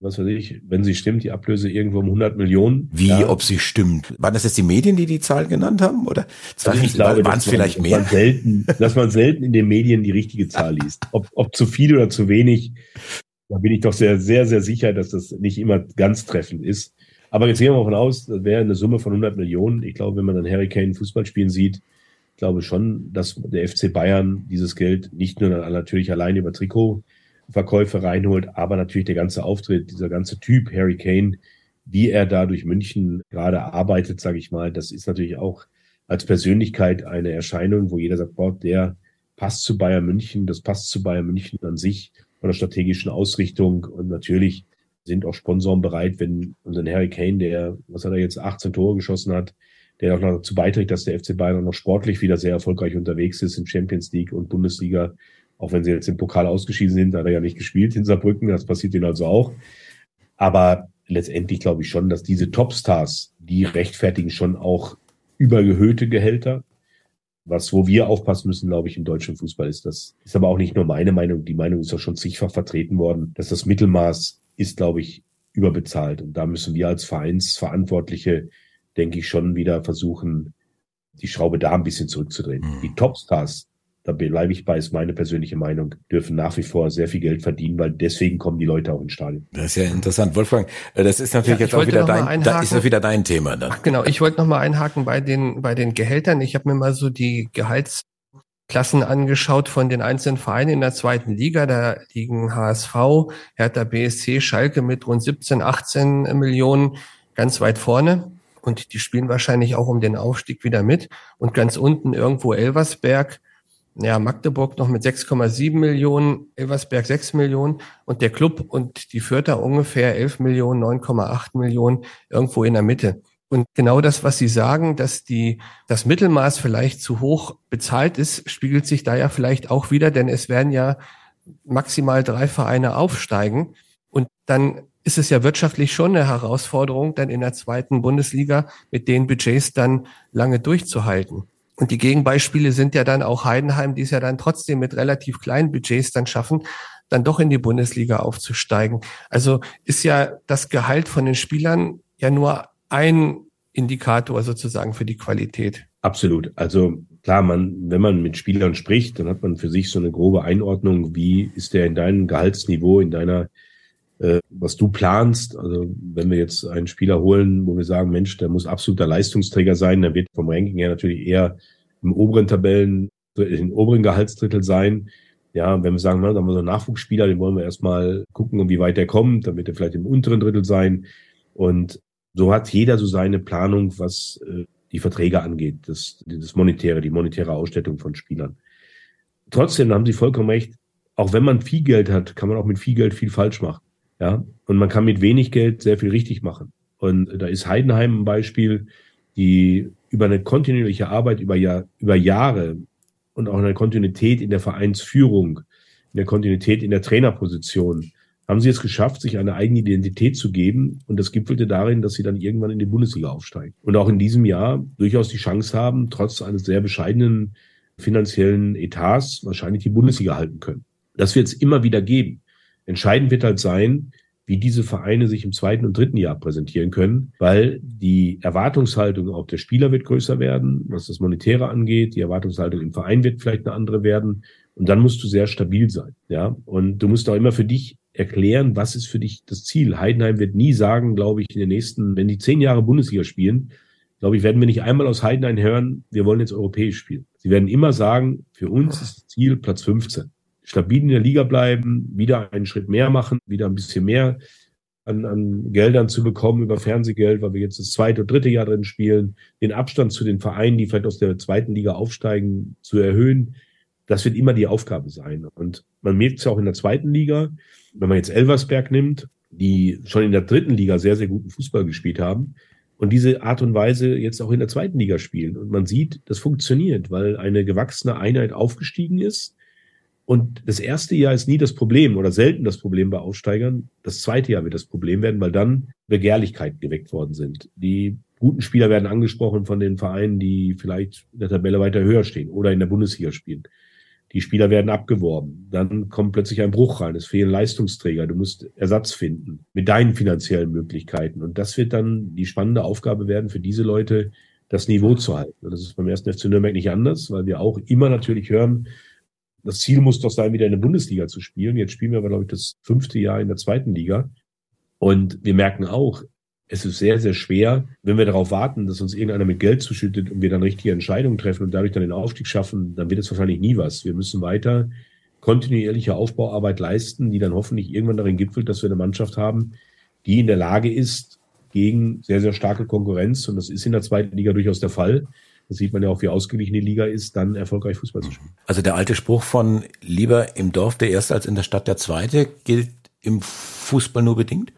[0.00, 2.88] was weiß ich, wenn sie stimmt, die Ablöse irgendwo um 100 Millionen.
[2.92, 3.28] Wie, ja.
[3.28, 4.14] ob sie stimmt?
[4.18, 6.06] Waren das jetzt die Medien, die die Zahl genannt haben?
[6.06, 6.26] Oder
[6.64, 7.98] also ich glaube, waren es vielleicht mehr?
[7.98, 11.08] Man selten, dass man selten in den Medien die richtige Zahl liest.
[11.10, 12.72] Ob, ob zu viel oder zu wenig,
[13.48, 16.94] da bin ich doch sehr, sehr, sehr sicher, dass das nicht immer ganz treffend ist.
[17.30, 19.82] Aber jetzt gehen wir mal davon aus, das wäre eine Summe von 100 Millionen.
[19.82, 21.82] Ich glaube, wenn man dann Harry Kane Fußball spielen sieht,
[22.38, 27.02] glaube schon, dass der FC Bayern dieses Geld nicht nur natürlich allein über Trikot
[27.50, 31.38] Verkäufe reinholt, aber natürlich der ganze Auftritt, dieser ganze Typ Harry Kane,
[31.84, 35.66] wie er da durch München gerade arbeitet, sage ich mal, das ist natürlich auch
[36.06, 38.96] als Persönlichkeit eine Erscheinung, wo jeder sagt, boah, der
[39.36, 43.84] passt zu Bayern München, das passt zu Bayern München an sich von der strategischen Ausrichtung
[43.84, 44.64] und natürlich
[45.08, 48.96] sind auch Sponsoren bereit, wenn unseren Harry Kane, der, was hat er jetzt, 18 Tore
[48.96, 49.54] geschossen hat,
[50.00, 52.94] der auch noch dazu beiträgt, dass der FC Bayern auch noch sportlich wieder sehr erfolgreich
[52.96, 55.14] unterwegs ist in Champions League und Bundesliga,
[55.58, 58.48] auch wenn sie jetzt im Pokal ausgeschieden sind, hat er ja nicht gespielt in Saarbrücken,
[58.48, 59.52] das passiert ihnen also auch.
[60.36, 64.96] Aber letztendlich glaube ich schon, dass diese Topstars, die rechtfertigen schon auch
[65.36, 66.62] übergehöhte Gehälter.
[67.44, 70.58] Was, wo wir aufpassen müssen, glaube ich, im deutschen Fußball ist das, ist aber auch
[70.58, 71.46] nicht nur meine Meinung.
[71.46, 76.20] Die Meinung ist auch schon zigfach vertreten worden, dass das Mittelmaß ist, glaube ich, überbezahlt.
[76.20, 78.48] Und da müssen wir als Vereinsverantwortliche,
[78.96, 80.52] denke ich, schon wieder versuchen,
[81.14, 82.62] die Schraube da ein bisschen zurückzudrehen.
[82.62, 82.80] Mhm.
[82.82, 83.66] Die Topstars,
[84.04, 87.42] da bleibe ich bei, ist meine persönliche Meinung, dürfen nach wie vor sehr viel Geld
[87.42, 89.46] verdienen, weil deswegen kommen die Leute auch ins Stadion.
[89.52, 90.34] Das ist ja interessant.
[90.36, 93.24] Wolfgang, äh, das ist natürlich ja, jetzt auch wieder dein, da ist ja wieder dein
[93.24, 93.72] Thema dann.
[93.72, 96.40] Ach, genau, ich wollte noch mal einhaken bei den, bei den Gehältern.
[96.40, 97.48] Ich habe mir mal so die
[98.68, 101.64] Gehaltsklassen angeschaut von den einzelnen Vereinen in der zweiten Liga.
[101.64, 102.94] Da liegen HSV,
[103.54, 106.98] Hertha BSC, Schalke mit rund 17, 18 Millionen
[107.34, 108.30] ganz weit vorne.
[108.60, 111.08] Und die spielen wahrscheinlich auch um den Aufstieg wieder mit.
[111.38, 113.40] Und ganz unten irgendwo Elversberg
[114.00, 119.60] ja, Magdeburg noch mit 6,7 Millionen, Elversberg 6 Millionen und der Club und die Fürther
[119.60, 123.22] ungefähr 11 Millionen, 9,8 Millionen irgendwo in der Mitte.
[123.48, 128.48] Und genau das, was Sie sagen, dass die, das Mittelmaß vielleicht zu hoch bezahlt ist,
[128.50, 130.98] spiegelt sich da ja vielleicht auch wieder, denn es werden ja
[131.64, 133.74] maximal drei Vereine aufsteigen.
[134.10, 139.08] Und dann ist es ja wirtschaftlich schon eine Herausforderung, dann in der zweiten Bundesliga mit
[139.08, 141.44] den Budgets dann lange durchzuhalten.
[141.76, 145.38] Und die Gegenbeispiele sind ja dann auch Heidenheim, die es ja dann trotzdem mit relativ
[145.38, 146.64] kleinen Budgets dann schaffen,
[147.08, 149.00] dann doch in die Bundesliga aufzusteigen.
[149.30, 153.40] Also ist ja das Gehalt von den Spielern ja nur ein
[153.72, 155.86] Indikator sozusagen für die Qualität.
[156.00, 156.52] Absolut.
[156.56, 160.10] Also klar, man, wenn man mit Spielern spricht, dann hat man für sich so eine
[160.10, 163.48] grobe Einordnung, wie ist der in deinem Gehaltsniveau, in deiner,
[164.18, 165.56] äh, was du planst.
[165.56, 169.74] Also wenn wir jetzt einen Spieler holen, wo wir sagen, Mensch, der muss absoluter Leistungsträger
[169.74, 171.56] sein, dann wird vom Ranking her natürlich eher
[172.02, 175.10] im oberen Tabellen, im oberen Gehaltsdrittel sein.
[175.52, 178.24] Ja, wenn wir sagen, na, dann haben wir so einen Nachwuchsspieler, den wollen wir erstmal
[178.32, 181.06] gucken, wie weit der kommt, dann wird er vielleicht im unteren Drittel sein.
[181.54, 182.00] Und
[182.38, 187.10] so hat jeder so seine Planung, was äh, die Verträge angeht, das, das Monetäre, die
[187.10, 188.56] monetäre Ausstattung von Spielern.
[189.50, 190.74] Trotzdem haben Sie vollkommen recht,
[191.16, 193.82] auch wenn man viel Geld hat, kann man auch mit viel Geld viel falsch machen.
[194.20, 196.72] Ja, und man kann mit wenig Geld sehr viel richtig machen.
[196.98, 198.86] Und da ist Heidenheim ein Beispiel,
[199.36, 202.76] die über eine kontinuierliche Arbeit über, Jahr, über Jahre
[203.34, 205.58] und auch eine Kontinuität in der Vereinsführung,
[206.12, 208.12] in der Kontinuität in der Trainerposition,
[208.48, 211.00] haben sie es geschafft, sich eine eigene Identität zu geben.
[211.06, 213.74] Und das gipfelte darin, dass sie dann irgendwann in die Bundesliga aufsteigen.
[213.82, 217.54] Und auch in diesem Jahr durchaus die Chance haben, trotz eines sehr bescheidenen
[217.98, 220.84] finanziellen Etats wahrscheinlich die Bundesliga halten können.
[221.16, 222.40] Das wird es immer wieder geben.
[222.86, 224.12] Entscheidend wird halt sein,
[224.46, 229.46] wie diese Vereine sich im zweiten und dritten Jahr präsentieren können, weil die Erwartungshaltung auch
[229.46, 232.14] der Spieler wird größer werden, was das Monetäre angeht.
[232.14, 234.44] Die Erwartungshaltung im Verein wird vielleicht eine andere werden.
[234.74, 236.56] Und dann musst du sehr stabil sein, ja.
[236.64, 239.98] Und du musst auch immer für dich erklären, was ist für dich das Ziel.
[239.98, 243.70] Heidenheim wird nie sagen, glaube ich, in den nächsten, wenn die zehn Jahre Bundesliga spielen,
[244.20, 247.26] glaube ich, werden wir nicht einmal aus Heidenheim hören, wir wollen jetzt europäisch spielen.
[247.36, 250.30] Sie werden immer sagen, für uns ist das Ziel Platz 15
[250.68, 254.38] stabil in der Liga bleiben, wieder einen Schritt mehr machen, wieder ein bisschen mehr
[255.06, 258.66] an, an Geldern zu bekommen über Fernsehgeld, weil wir jetzt das zweite und dritte Jahr
[258.66, 262.98] drin spielen, den Abstand zu den Vereinen, die vielleicht aus der zweiten Liga aufsteigen, zu
[262.98, 263.54] erhöhen.
[264.04, 265.46] Das wird immer die Aufgabe sein.
[265.46, 267.48] Und man merkt es ja auch in der zweiten Liga,
[267.98, 271.84] wenn man jetzt Elversberg nimmt, die schon in der dritten Liga sehr, sehr guten Fußball
[271.84, 272.54] gespielt haben
[272.96, 275.56] und diese Art und Weise jetzt auch in der zweiten Liga spielen.
[275.56, 279.54] Und man sieht, das funktioniert, weil eine gewachsene Einheit aufgestiegen ist,
[280.28, 283.88] und das erste Jahr ist nie das Problem oder selten das Problem bei Aufsteigern.
[284.02, 287.70] Das zweite Jahr wird das Problem werden, weil dann Begehrlichkeiten geweckt worden sind.
[287.76, 292.24] Die guten Spieler werden angesprochen von den Vereinen, die vielleicht in der Tabelle weiter höher
[292.24, 293.62] stehen oder in der Bundesliga spielen.
[294.32, 295.68] Die Spieler werden abgeworben.
[295.70, 297.16] Dann kommt plötzlich ein Bruch rein.
[297.16, 298.26] Es fehlen Leistungsträger.
[298.26, 301.42] Du musst Ersatz finden mit deinen finanziellen Möglichkeiten.
[301.42, 304.32] Und das wird dann die spannende Aufgabe werden für diese Leute,
[304.68, 305.64] das Niveau zu halten.
[305.64, 308.88] Und das ist beim ersten FC Nürnberg nicht anders, weil wir auch immer natürlich hören,
[309.64, 311.76] das Ziel muss doch sein, wieder in der Bundesliga zu spielen.
[311.76, 314.30] Jetzt spielen wir aber, glaube ich, das fünfte Jahr in der zweiten Liga.
[314.98, 316.22] Und wir merken auch,
[316.68, 320.30] es ist sehr, sehr schwer, wenn wir darauf warten, dass uns irgendeiner mit Geld zuschüttet
[320.30, 323.30] und wir dann richtige Entscheidungen treffen und dadurch dann den Aufstieg schaffen, dann wird es
[323.30, 324.04] wahrscheinlich nie was.
[324.04, 324.90] Wir müssen weiter
[325.40, 329.74] kontinuierliche Aufbauarbeit leisten, die dann hoffentlich irgendwann darin gipfelt, dass wir eine Mannschaft haben,
[330.26, 331.38] die in der Lage ist,
[331.72, 335.26] gegen sehr, sehr starke Konkurrenz, und das ist in der zweiten Liga durchaus der Fall,
[335.68, 338.50] das sieht man ja auch, wie ausgeglichen die Liga ist, dann erfolgreich Fußball zu spielen.
[338.66, 341.98] Also der alte Spruch von lieber im Dorf der Erste als in der Stadt der
[341.98, 342.88] Zweite gilt
[343.20, 344.72] im Fußball nur bedingt?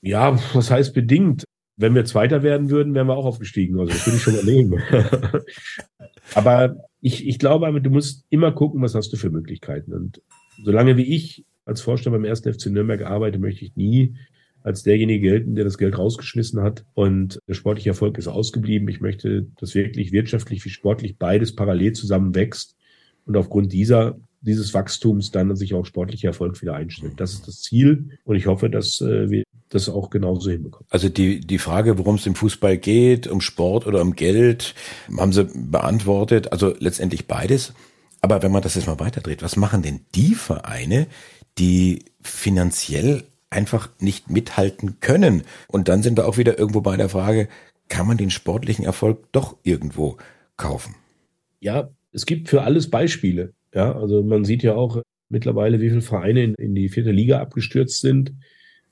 [0.00, 1.44] Ja, was heißt bedingt?
[1.76, 3.78] Wenn wir Zweiter werden würden, wären wir auch aufgestiegen.
[3.78, 4.82] Also das würde ich schon überlegen.
[6.34, 9.92] Aber ich, ich glaube, du musst immer gucken, was hast du für Möglichkeiten.
[9.92, 10.20] Und
[10.64, 12.40] solange wie ich als Vorstand beim 1.
[12.40, 14.16] FC Nürnberg arbeite, möchte ich nie
[14.62, 16.84] als derjenige gelten, der das Geld rausgeschmissen hat.
[16.94, 18.88] Und der sportliche Erfolg ist ausgeblieben.
[18.88, 22.76] Ich möchte, dass wirklich wirtschaftlich wie sportlich beides parallel zusammen wächst.
[23.24, 27.14] Und aufgrund dieser dieses Wachstums dann sich auch sportlicher Erfolg wieder einstellt.
[27.16, 30.86] Das ist das Ziel und ich hoffe, dass äh, wir das auch genauso hinbekommen.
[30.90, 34.74] Also die, die Frage, worum es im Fußball geht, um Sport oder um Geld,
[35.16, 36.52] haben Sie beantwortet.
[36.52, 37.74] Also letztendlich beides.
[38.20, 41.06] Aber wenn man das jetzt mal weiterdreht, was machen denn die Vereine,
[41.58, 45.42] die finanziell einfach nicht mithalten können?
[45.68, 47.48] Und dann sind wir auch wieder irgendwo bei der Frage,
[47.88, 50.16] kann man den sportlichen Erfolg doch irgendwo
[50.56, 50.94] kaufen?
[51.60, 53.54] Ja, es gibt für alles Beispiele.
[53.74, 57.40] Ja, also man sieht ja auch mittlerweile, wie viele Vereine in, in die vierte Liga
[57.40, 58.32] abgestürzt sind,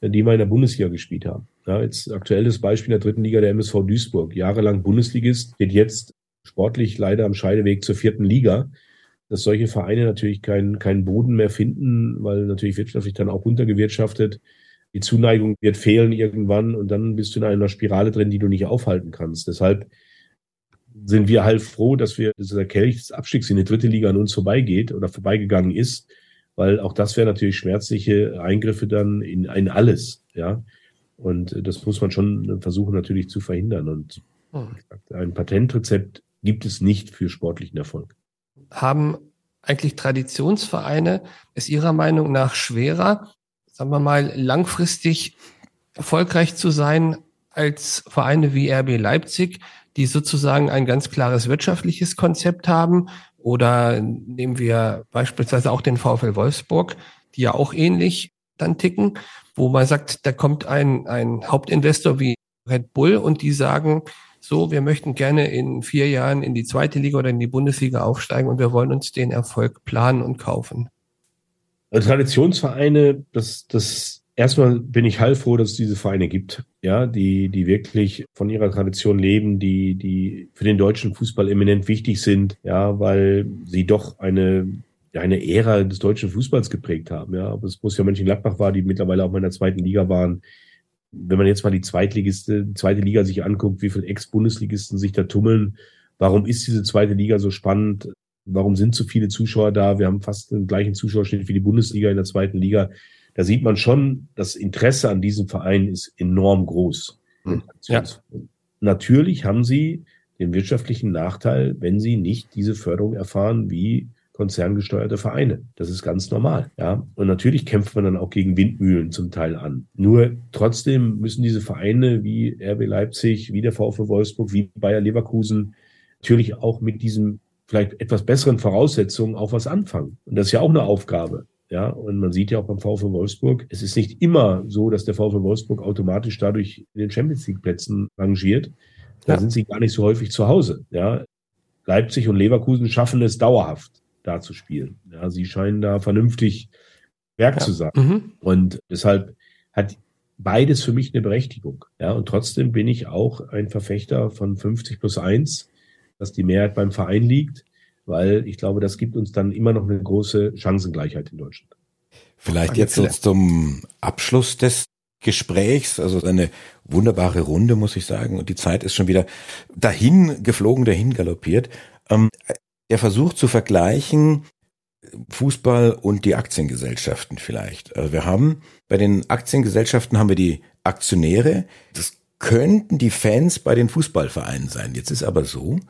[0.00, 1.48] äh, die mal in der Bundesliga gespielt haben.
[1.66, 4.34] Ja, jetzt aktuelles Beispiel in der dritten Liga der MSV Duisburg.
[4.36, 6.14] Jahrelang Bundesligist, steht jetzt
[6.44, 8.70] sportlich leider am Scheideweg zur vierten Liga.
[9.28, 14.40] Dass solche Vereine natürlich keinen keinen Boden mehr finden, weil natürlich wirtschaftlich dann auch runtergewirtschaftet.
[14.94, 18.46] Die Zuneigung wird fehlen irgendwann und dann bist du in einer Spirale drin, die du
[18.46, 19.48] nicht aufhalten kannst.
[19.48, 19.90] Deshalb
[21.04, 24.16] sind wir halt froh, dass wir dieser Kelch des Abstiegs in die dritte Liga an
[24.16, 26.08] uns vorbeigeht oder vorbeigegangen ist,
[26.54, 30.62] weil auch das wäre natürlich schmerzliche Eingriffe dann in, in alles, ja.
[31.18, 33.88] Und das muss man schon versuchen natürlich zu verhindern.
[33.88, 34.22] Und
[34.52, 34.76] hm.
[35.14, 38.14] ein Patentrezept gibt es nicht für sportlichen Erfolg.
[38.70, 39.16] Haben
[39.62, 41.22] eigentlich Traditionsvereine
[41.54, 43.32] es Ihrer Meinung nach schwerer,
[43.72, 45.36] sagen wir mal, langfristig
[45.94, 47.16] erfolgreich zu sein
[47.50, 49.60] als Vereine wie RB Leipzig,
[49.96, 53.08] die sozusagen ein ganz klares wirtschaftliches Konzept haben.
[53.38, 56.96] Oder nehmen wir beispielsweise auch den VfL Wolfsburg,
[57.34, 59.18] die ja auch ähnlich dann ticken,
[59.54, 62.34] wo man sagt, da kommt ein, ein Hauptinvestor wie
[62.68, 64.02] Red Bull und die sagen,
[64.40, 68.02] so, wir möchten gerne in vier Jahren in die zweite Liga oder in die Bundesliga
[68.02, 70.88] aufsteigen und wir wollen uns den Erfolg planen und kaufen.
[71.90, 77.66] Traditionsvereine, das, das Erstmal bin ich heilfroh, dass es diese Vereine gibt, ja, die, die
[77.66, 83.00] wirklich von ihrer Tradition leben, die, die für den deutschen Fußball eminent wichtig sind, ja,
[83.00, 84.68] weil sie doch eine,
[85.14, 87.50] eine Ära des deutschen Fußballs geprägt haben, ja.
[87.50, 90.42] Ob es Borussia Mönchengladbach war, die mittlerweile auch mal in der zweiten Liga waren.
[91.12, 95.12] Wenn man jetzt mal die Zweitligiste, die zweite Liga sich anguckt, wie viele Ex-Bundesligisten sich
[95.12, 95.78] da tummeln,
[96.18, 98.12] warum ist diese zweite Liga so spannend?
[98.44, 99.98] Warum sind so viele Zuschauer da?
[99.98, 102.90] Wir haben fast den gleichen Zuschauerschnitt wie die Bundesliga in der zweiten Liga
[103.36, 107.20] da sieht man schon, das Interesse an diesem Verein ist enorm groß.
[107.42, 107.62] Hm.
[107.86, 108.02] Ja.
[108.80, 110.04] Natürlich haben sie
[110.38, 115.62] den wirtschaftlichen Nachteil, wenn sie nicht diese Förderung erfahren wie konzerngesteuerte Vereine.
[115.76, 116.70] Das ist ganz normal.
[116.78, 119.86] Ja, und natürlich kämpft man dann auch gegen Windmühlen zum Teil an.
[119.94, 125.74] Nur trotzdem müssen diese Vereine wie RB Leipzig, wie der VfL Wolfsburg, wie Bayer Leverkusen
[126.20, 130.18] natürlich auch mit diesen vielleicht etwas besseren Voraussetzungen auch was anfangen.
[130.24, 131.46] Und das ist ja auch eine Aufgabe.
[131.68, 135.04] Ja, und man sieht ja auch beim VfL Wolfsburg, es ist nicht immer so, dass
[135.04, 138.70] der VfL Wolfsburg automatisch dadurch in den Champions League Plätzen rangiert.
[139.26, 139.40] Da ja.
[139.40, 140.84] sind sie gar nicht so häufig zu Hause.
[140.90, 141.24] Ja,
[141.84, 144.98] Leipzig und Leverkusen schaffen es dauerhaft, da zu spielen.
[145.10, 146.68] Ja, sie scheinen da vernünftig
[147.36, 147.60] Werk ja.
[147.60, 147.90] zu sein.
[147.96, 148.32] Mhm.
[148.38, 149.34] Und deshalb
[149.72, 149.96] hat
[150.38, 151.84] beides für mich eine Berechtigung.
[151.98, 155.68] Ja, und trotzdem bin ich auch ein Verfechter von 50 plus 1,
[156.18, 157.64] dass die Mehrheit beim Verein liegt
[158.06, 161.74] weil ich glaube, das gibt uns dann immer noch eine große Chancengleichheit in Deutschland.
[162.38, 164.84] Vielleicht jetzt so zum Abschluss des
[165.20, 166.50] Gesprächs, also eine
[166.84, 169.26] wunderbare Runde, muss ich sagen, und die Zeit ist schon wieder
[169.74, 171.68] dahin geflogen, dahin galoppiert.
[172.08, 172.28] Ähm,
[172.90, 174.44] der Versuch zu vergleichen,
[175.30, 177.96] Fußball und die Aktiengesellschaften vielleicht.
[177.96, 181.64] Also wir haben bei den Aktiengesellschaften haben wir die Aktionäre.
[181.94, 184.94] Das könnten die Fans bei den Fußballvereinen sein.
[184.94, 185.80] Jetzt ist aber so,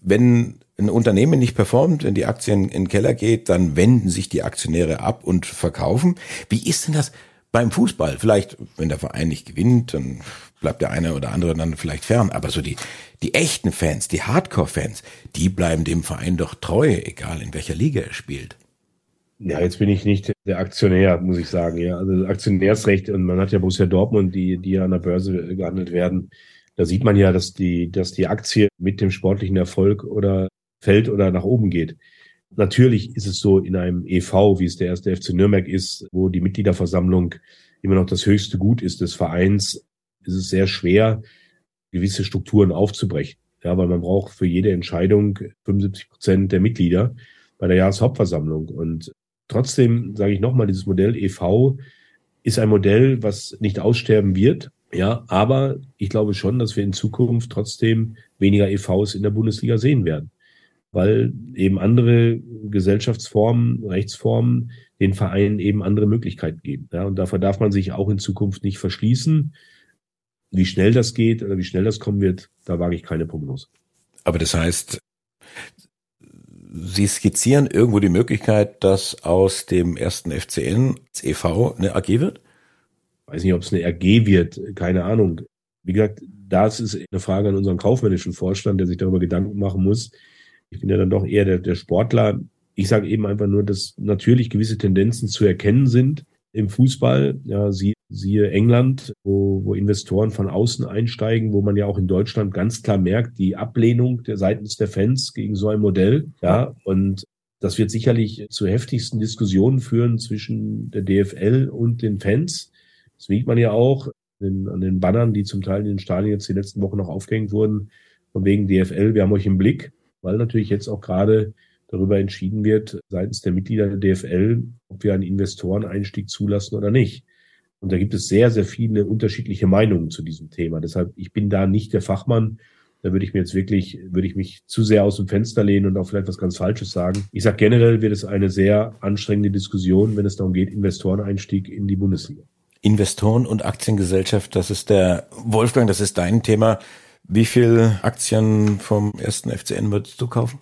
[0.00, 4.28] wenn ein Unternehmen nicht performt, wenn die Aktien in den Keller geht, dann wenden sich
[4.28, 6.14] die Aktionäre ab und verkaufen.
[6.48, 7.12] Wie ist denn das
[7.50, 8.16] beim Fußball?
[8.18, 10.20] Vielleicht, wenn der Verein nicht gewinnt, dann
[10.60, 12.30] bleibt der eine oder andere dann vielleicht fern.
[12.30, 12.76] Aber so die,
[13.22, 15.02] die echten Fans, die Hardcore-Fans,
[15.34, 18.56] die bleiben dem Verein doch treu, egal in welcher Liga er spielt.
[19.40, 21.78] Ja, jetzt bin ich nicht der Aktionär, muss ich sagen.
[21.78, 25.54] Ja, also Aktionärsrecht und man hat ja Borussia Dortmund, die, die ja an der Börse
[25.54, 26.30] gehandelt werden.
[26.78, 30.46] Da sieht man ja, dass die, dass die Aktie mit dem sportlichen Erfolg oder
[30.80, 31.96] fällt oder nach oben geht.
[32.54, 36.28] Natürlich ist es so in einem EV, wie es der erste FC Nürnberg ist, wo
[36.28, 37.34] die Mitgliederversammlung
[37.82, 39.84] immer noch das höchste Gut ist des Vereins,
[40.24, 41.20] ist es sehr schwer,
[41.90, 43.40] gewisse Strukturen aufzubrechen.
[43.64, 47.16] Ja, weil man braucht für jede Entscheidung 75 Prozent der Mitglieder
[47.58, 48.68] bei der Jahreshauptversammlung.
[48.68, 49.10] Und
[49.48, 51.76] trotzdem sage ich nochmal, dieses Modell EV
[52.44, 54.70] ist ein Modell, was nicht aussterben wird.
[54.92, 59.78] Ja, aber ich glaube schon, dass wir in Zukunft trotzdem weniger EVs in der Bundesliga
[59.78, 60.30] sehen werden
[60.92, 62.38] weil eben andere
[62.70, 66.88] Gesellschaftsformen, Rechtsformen den Vereinen eben andere Möglichkeiten geben.
[66.92, 69.54] Ja, und dafür darf man sich auch in Zukunft nicht verschließen.
[70.50, 73.66] Wie schnell das geht oder wie schnell das kommen wird, da wage ich keine Prognose.
[74.24, 74.98] Aber das heißt,
[76.70, 81.74] Sie skizzieren irgendwo die Möglichkeit, dass aus dem ersten FCN das e.V.
[81.76, 82.40] eine AG wird?
[83.28, 85.42] Weiß nicht, ob es eine AG wird, keine Ahnung.
[85.84, 89.84] Wie gesagt, das ist eine Frage an unseren kaufmännischen Vorstand, der sich darüber Gedanken machen
[89.84, 90.10] muss,
[90.70, 92.40] ich bin ja dann doch eher der, der Sportler.
[92.74, 97.40] Ich sage eben einfach nur, dass natürlich gewisse Tendenzen zu erkennen sind im Fußball.
[97.44, 102.06] Ja, sie, siehe England, wo, wo Investoren von außen einsteigen, wo man ja auch in
[102.06, 106.28] Deutschland ganz klar merkt, die Ablehnung der seitens der Fans gegen so ein Modell.
[106.42, 107.24] Ja, und
[107.60, 112.70] das wird sicherlich zu heftigsten Diskussionen führen zwischen der DFL und den Fans.
[113.18, 114.08] Das sieht man ja auch
[114.40, 117.08] in, an den Bannern, die zum Teil in den Stadien jetzt die letzten Wochen noch
[117.08, 117.90] aufgehängt wurden,
[118.32, 119.92] von wegen DFL, wir haben euch im Blick
[120.22, 121.54] weil natürlich jetzt auch gerade
[121.88, 127.24] darüber entschieden wird, seitens der Mitglieder der DFL, ob wir einen Investoreneinstieg zulassen oder nicht.
[127.80, 130.80] Und da gibt es sehr, sehr viele unterschiedliche Meinungen zu diesem Thema.
[130.80, 132.58] Deshalb, ich bin da nicht der Fachmann.
[133.02, 135.86] Da würde ich mir jetzt wirklich, würde ich mich zu sehr aus dem Fenster lehnen
[135.86, 137.24] und auch vielleicht was ganz Falsches sagen.
[137.30, 141.86] Ich sage generell wird es eine sehr anstrengende Diskussion, wenn es darum geht, Investoreneinstieg in
[141.86, 142.42] die Bundesliga.
[142.80, 146.78] Investoren und Aktiengesellschaft, das ist der Wolfgang, das ist dein Thema.
[147.24, 150.60] Wie viel Aktien vom ersten FCN würdest du kaufen?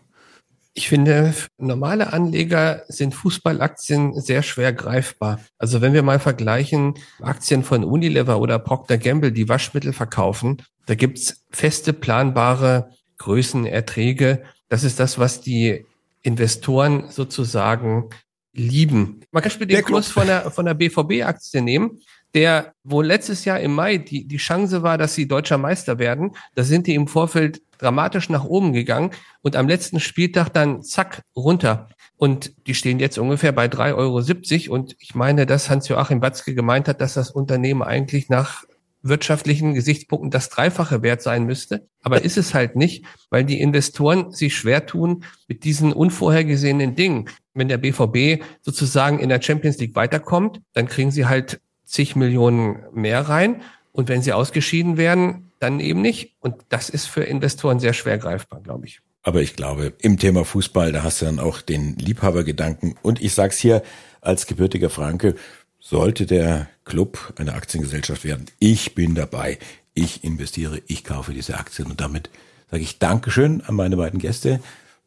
[0.78, 5.40] Ich finde, normale Anleger sind Fußballaktien sehr schwer greifbar.
[5.56, 10.94] Also wenn wir mal vergleichen, Aktien von Unilever oder Procter Gamble, die Waschmittel verkaufen, da
[10.94, 14.42] gibt's feste, planbare Größenerträge.
[14.68, 15.86] Das ist das, was die
[16.22, 18.10] Investoren sozusagen
[18.56, 19.20] lieben.
[19.30, 22.00] Man kann den Kurs von der, von der BVB-Aktie nehmen
[22.36, 26.32] der, wo letztes Jahr im Mai die, die Chance war, dass sie deutscher Meister werden,
[26.54, 31.22] da sind die im Vorfeld dramatisch nach oben gegangen und am letzten Spieltag dann zack
[31.34, 31.88] runter.
[32.18, 34.74] Und die stehen jetzt ungefähr bei 3,70 Euro.
[34.74, 38.64] Und ich meine, dass Hans-Joachim Batzke gemeint hat, dass das Unternehmen eigentlich nach
[39.02, 41.88] wirtschaftlichen Gesichtspunkten das Dreifache wert sein müsste.
[42.02, 47.30] Aber ist es halt nicht, weil die Investoren sich schwer tun mit diesen unvorhergesehenen Dingen.
[47.56, 52.78] Wenn der BVB sozusagen in der Champions League weiterkommt, dann kriegen sie halt zig Millionen
[52.92, 53.62] mehr rein.
[53.92, 56.36] Und wenn sie ausgeschieden werden, dann eben nicht.
[56.40, 59.00] Und das ist für Investoren sehr schwer greifbar, glaube ich.
[59.22, 62.94] Aber ich glaube, im Thema Fußball, da hast du dann auch den Liebhabergedanken.
[63.02, 63.82] Und ich sag's hier
[64.20, 65.34] als gebürtiger Franke,
[65.80, 69.58] sollte der Club eine Aktiengesellschaft werden, ich bin dabei.
[69.94, 71.90] Ich investiere, ich kaufe diese Aktien.
[71.90, 72.28] Und damit
[72.70, 74.60] sage ich Dankeschön an meine beiden Gäste,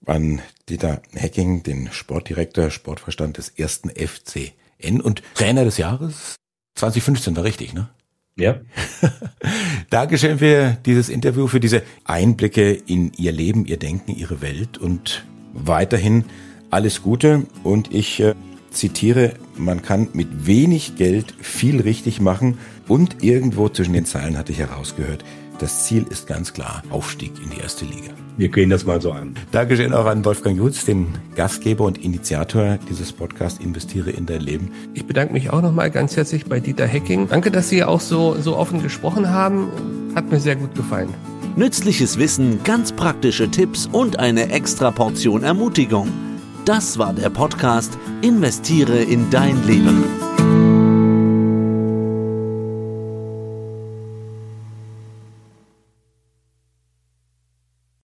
[0.06, 6.36] an Dieter Hecking, den Sportdirektor, Sportverstand des ersten FCN und Trainer des Jahres
[6.76, 7.90] 2015 war richtig, ne?
[8.38, 8.62] Ja.
[9.90, 15.26] Dankeschön für dieses Interview, für diese Einblicke in Ihr Leben, Ihr Denken, Ihre Welt und
[15.54, 16.24] weiterhin
[16.70, 17.46] alles Gute.
[17.64, 18.36] Und ich äh,
[18.72, 24.54] zitiere, man kann mit wenig Geld viel richtig machen und irgendwo zwischen den Zeilen hatte
[24.54, 25.26] ich herausgehört,
[25.60, 28.12] das Ziel ist ganz klar Aufstieg in die erste Liga.
[28.38, 29.36] Wir gehen das mal so an.
[29.52, 34.72] Dankeschön auch an Wolfgang Jutz, den Gastgeber und Initiator dieses Podcasts Investiere in dein Leben.
[34.94, 37.28] Ich bedanke mich auch nochmal ganz herzlich bei Dieter Hecking.
[37.28, 39.68] Danke, dass Sie auch so, so offen gesprochen haben.
[40.16, 41.14] Hat mir sehr gut gefallen.
[41.56, 46.08] Nützliches Wissen, ganz praktische Tipps und eine extra Portion Ermutigung.
[46.64, 50.29] Das war der Podcast Investiere in dein Leben.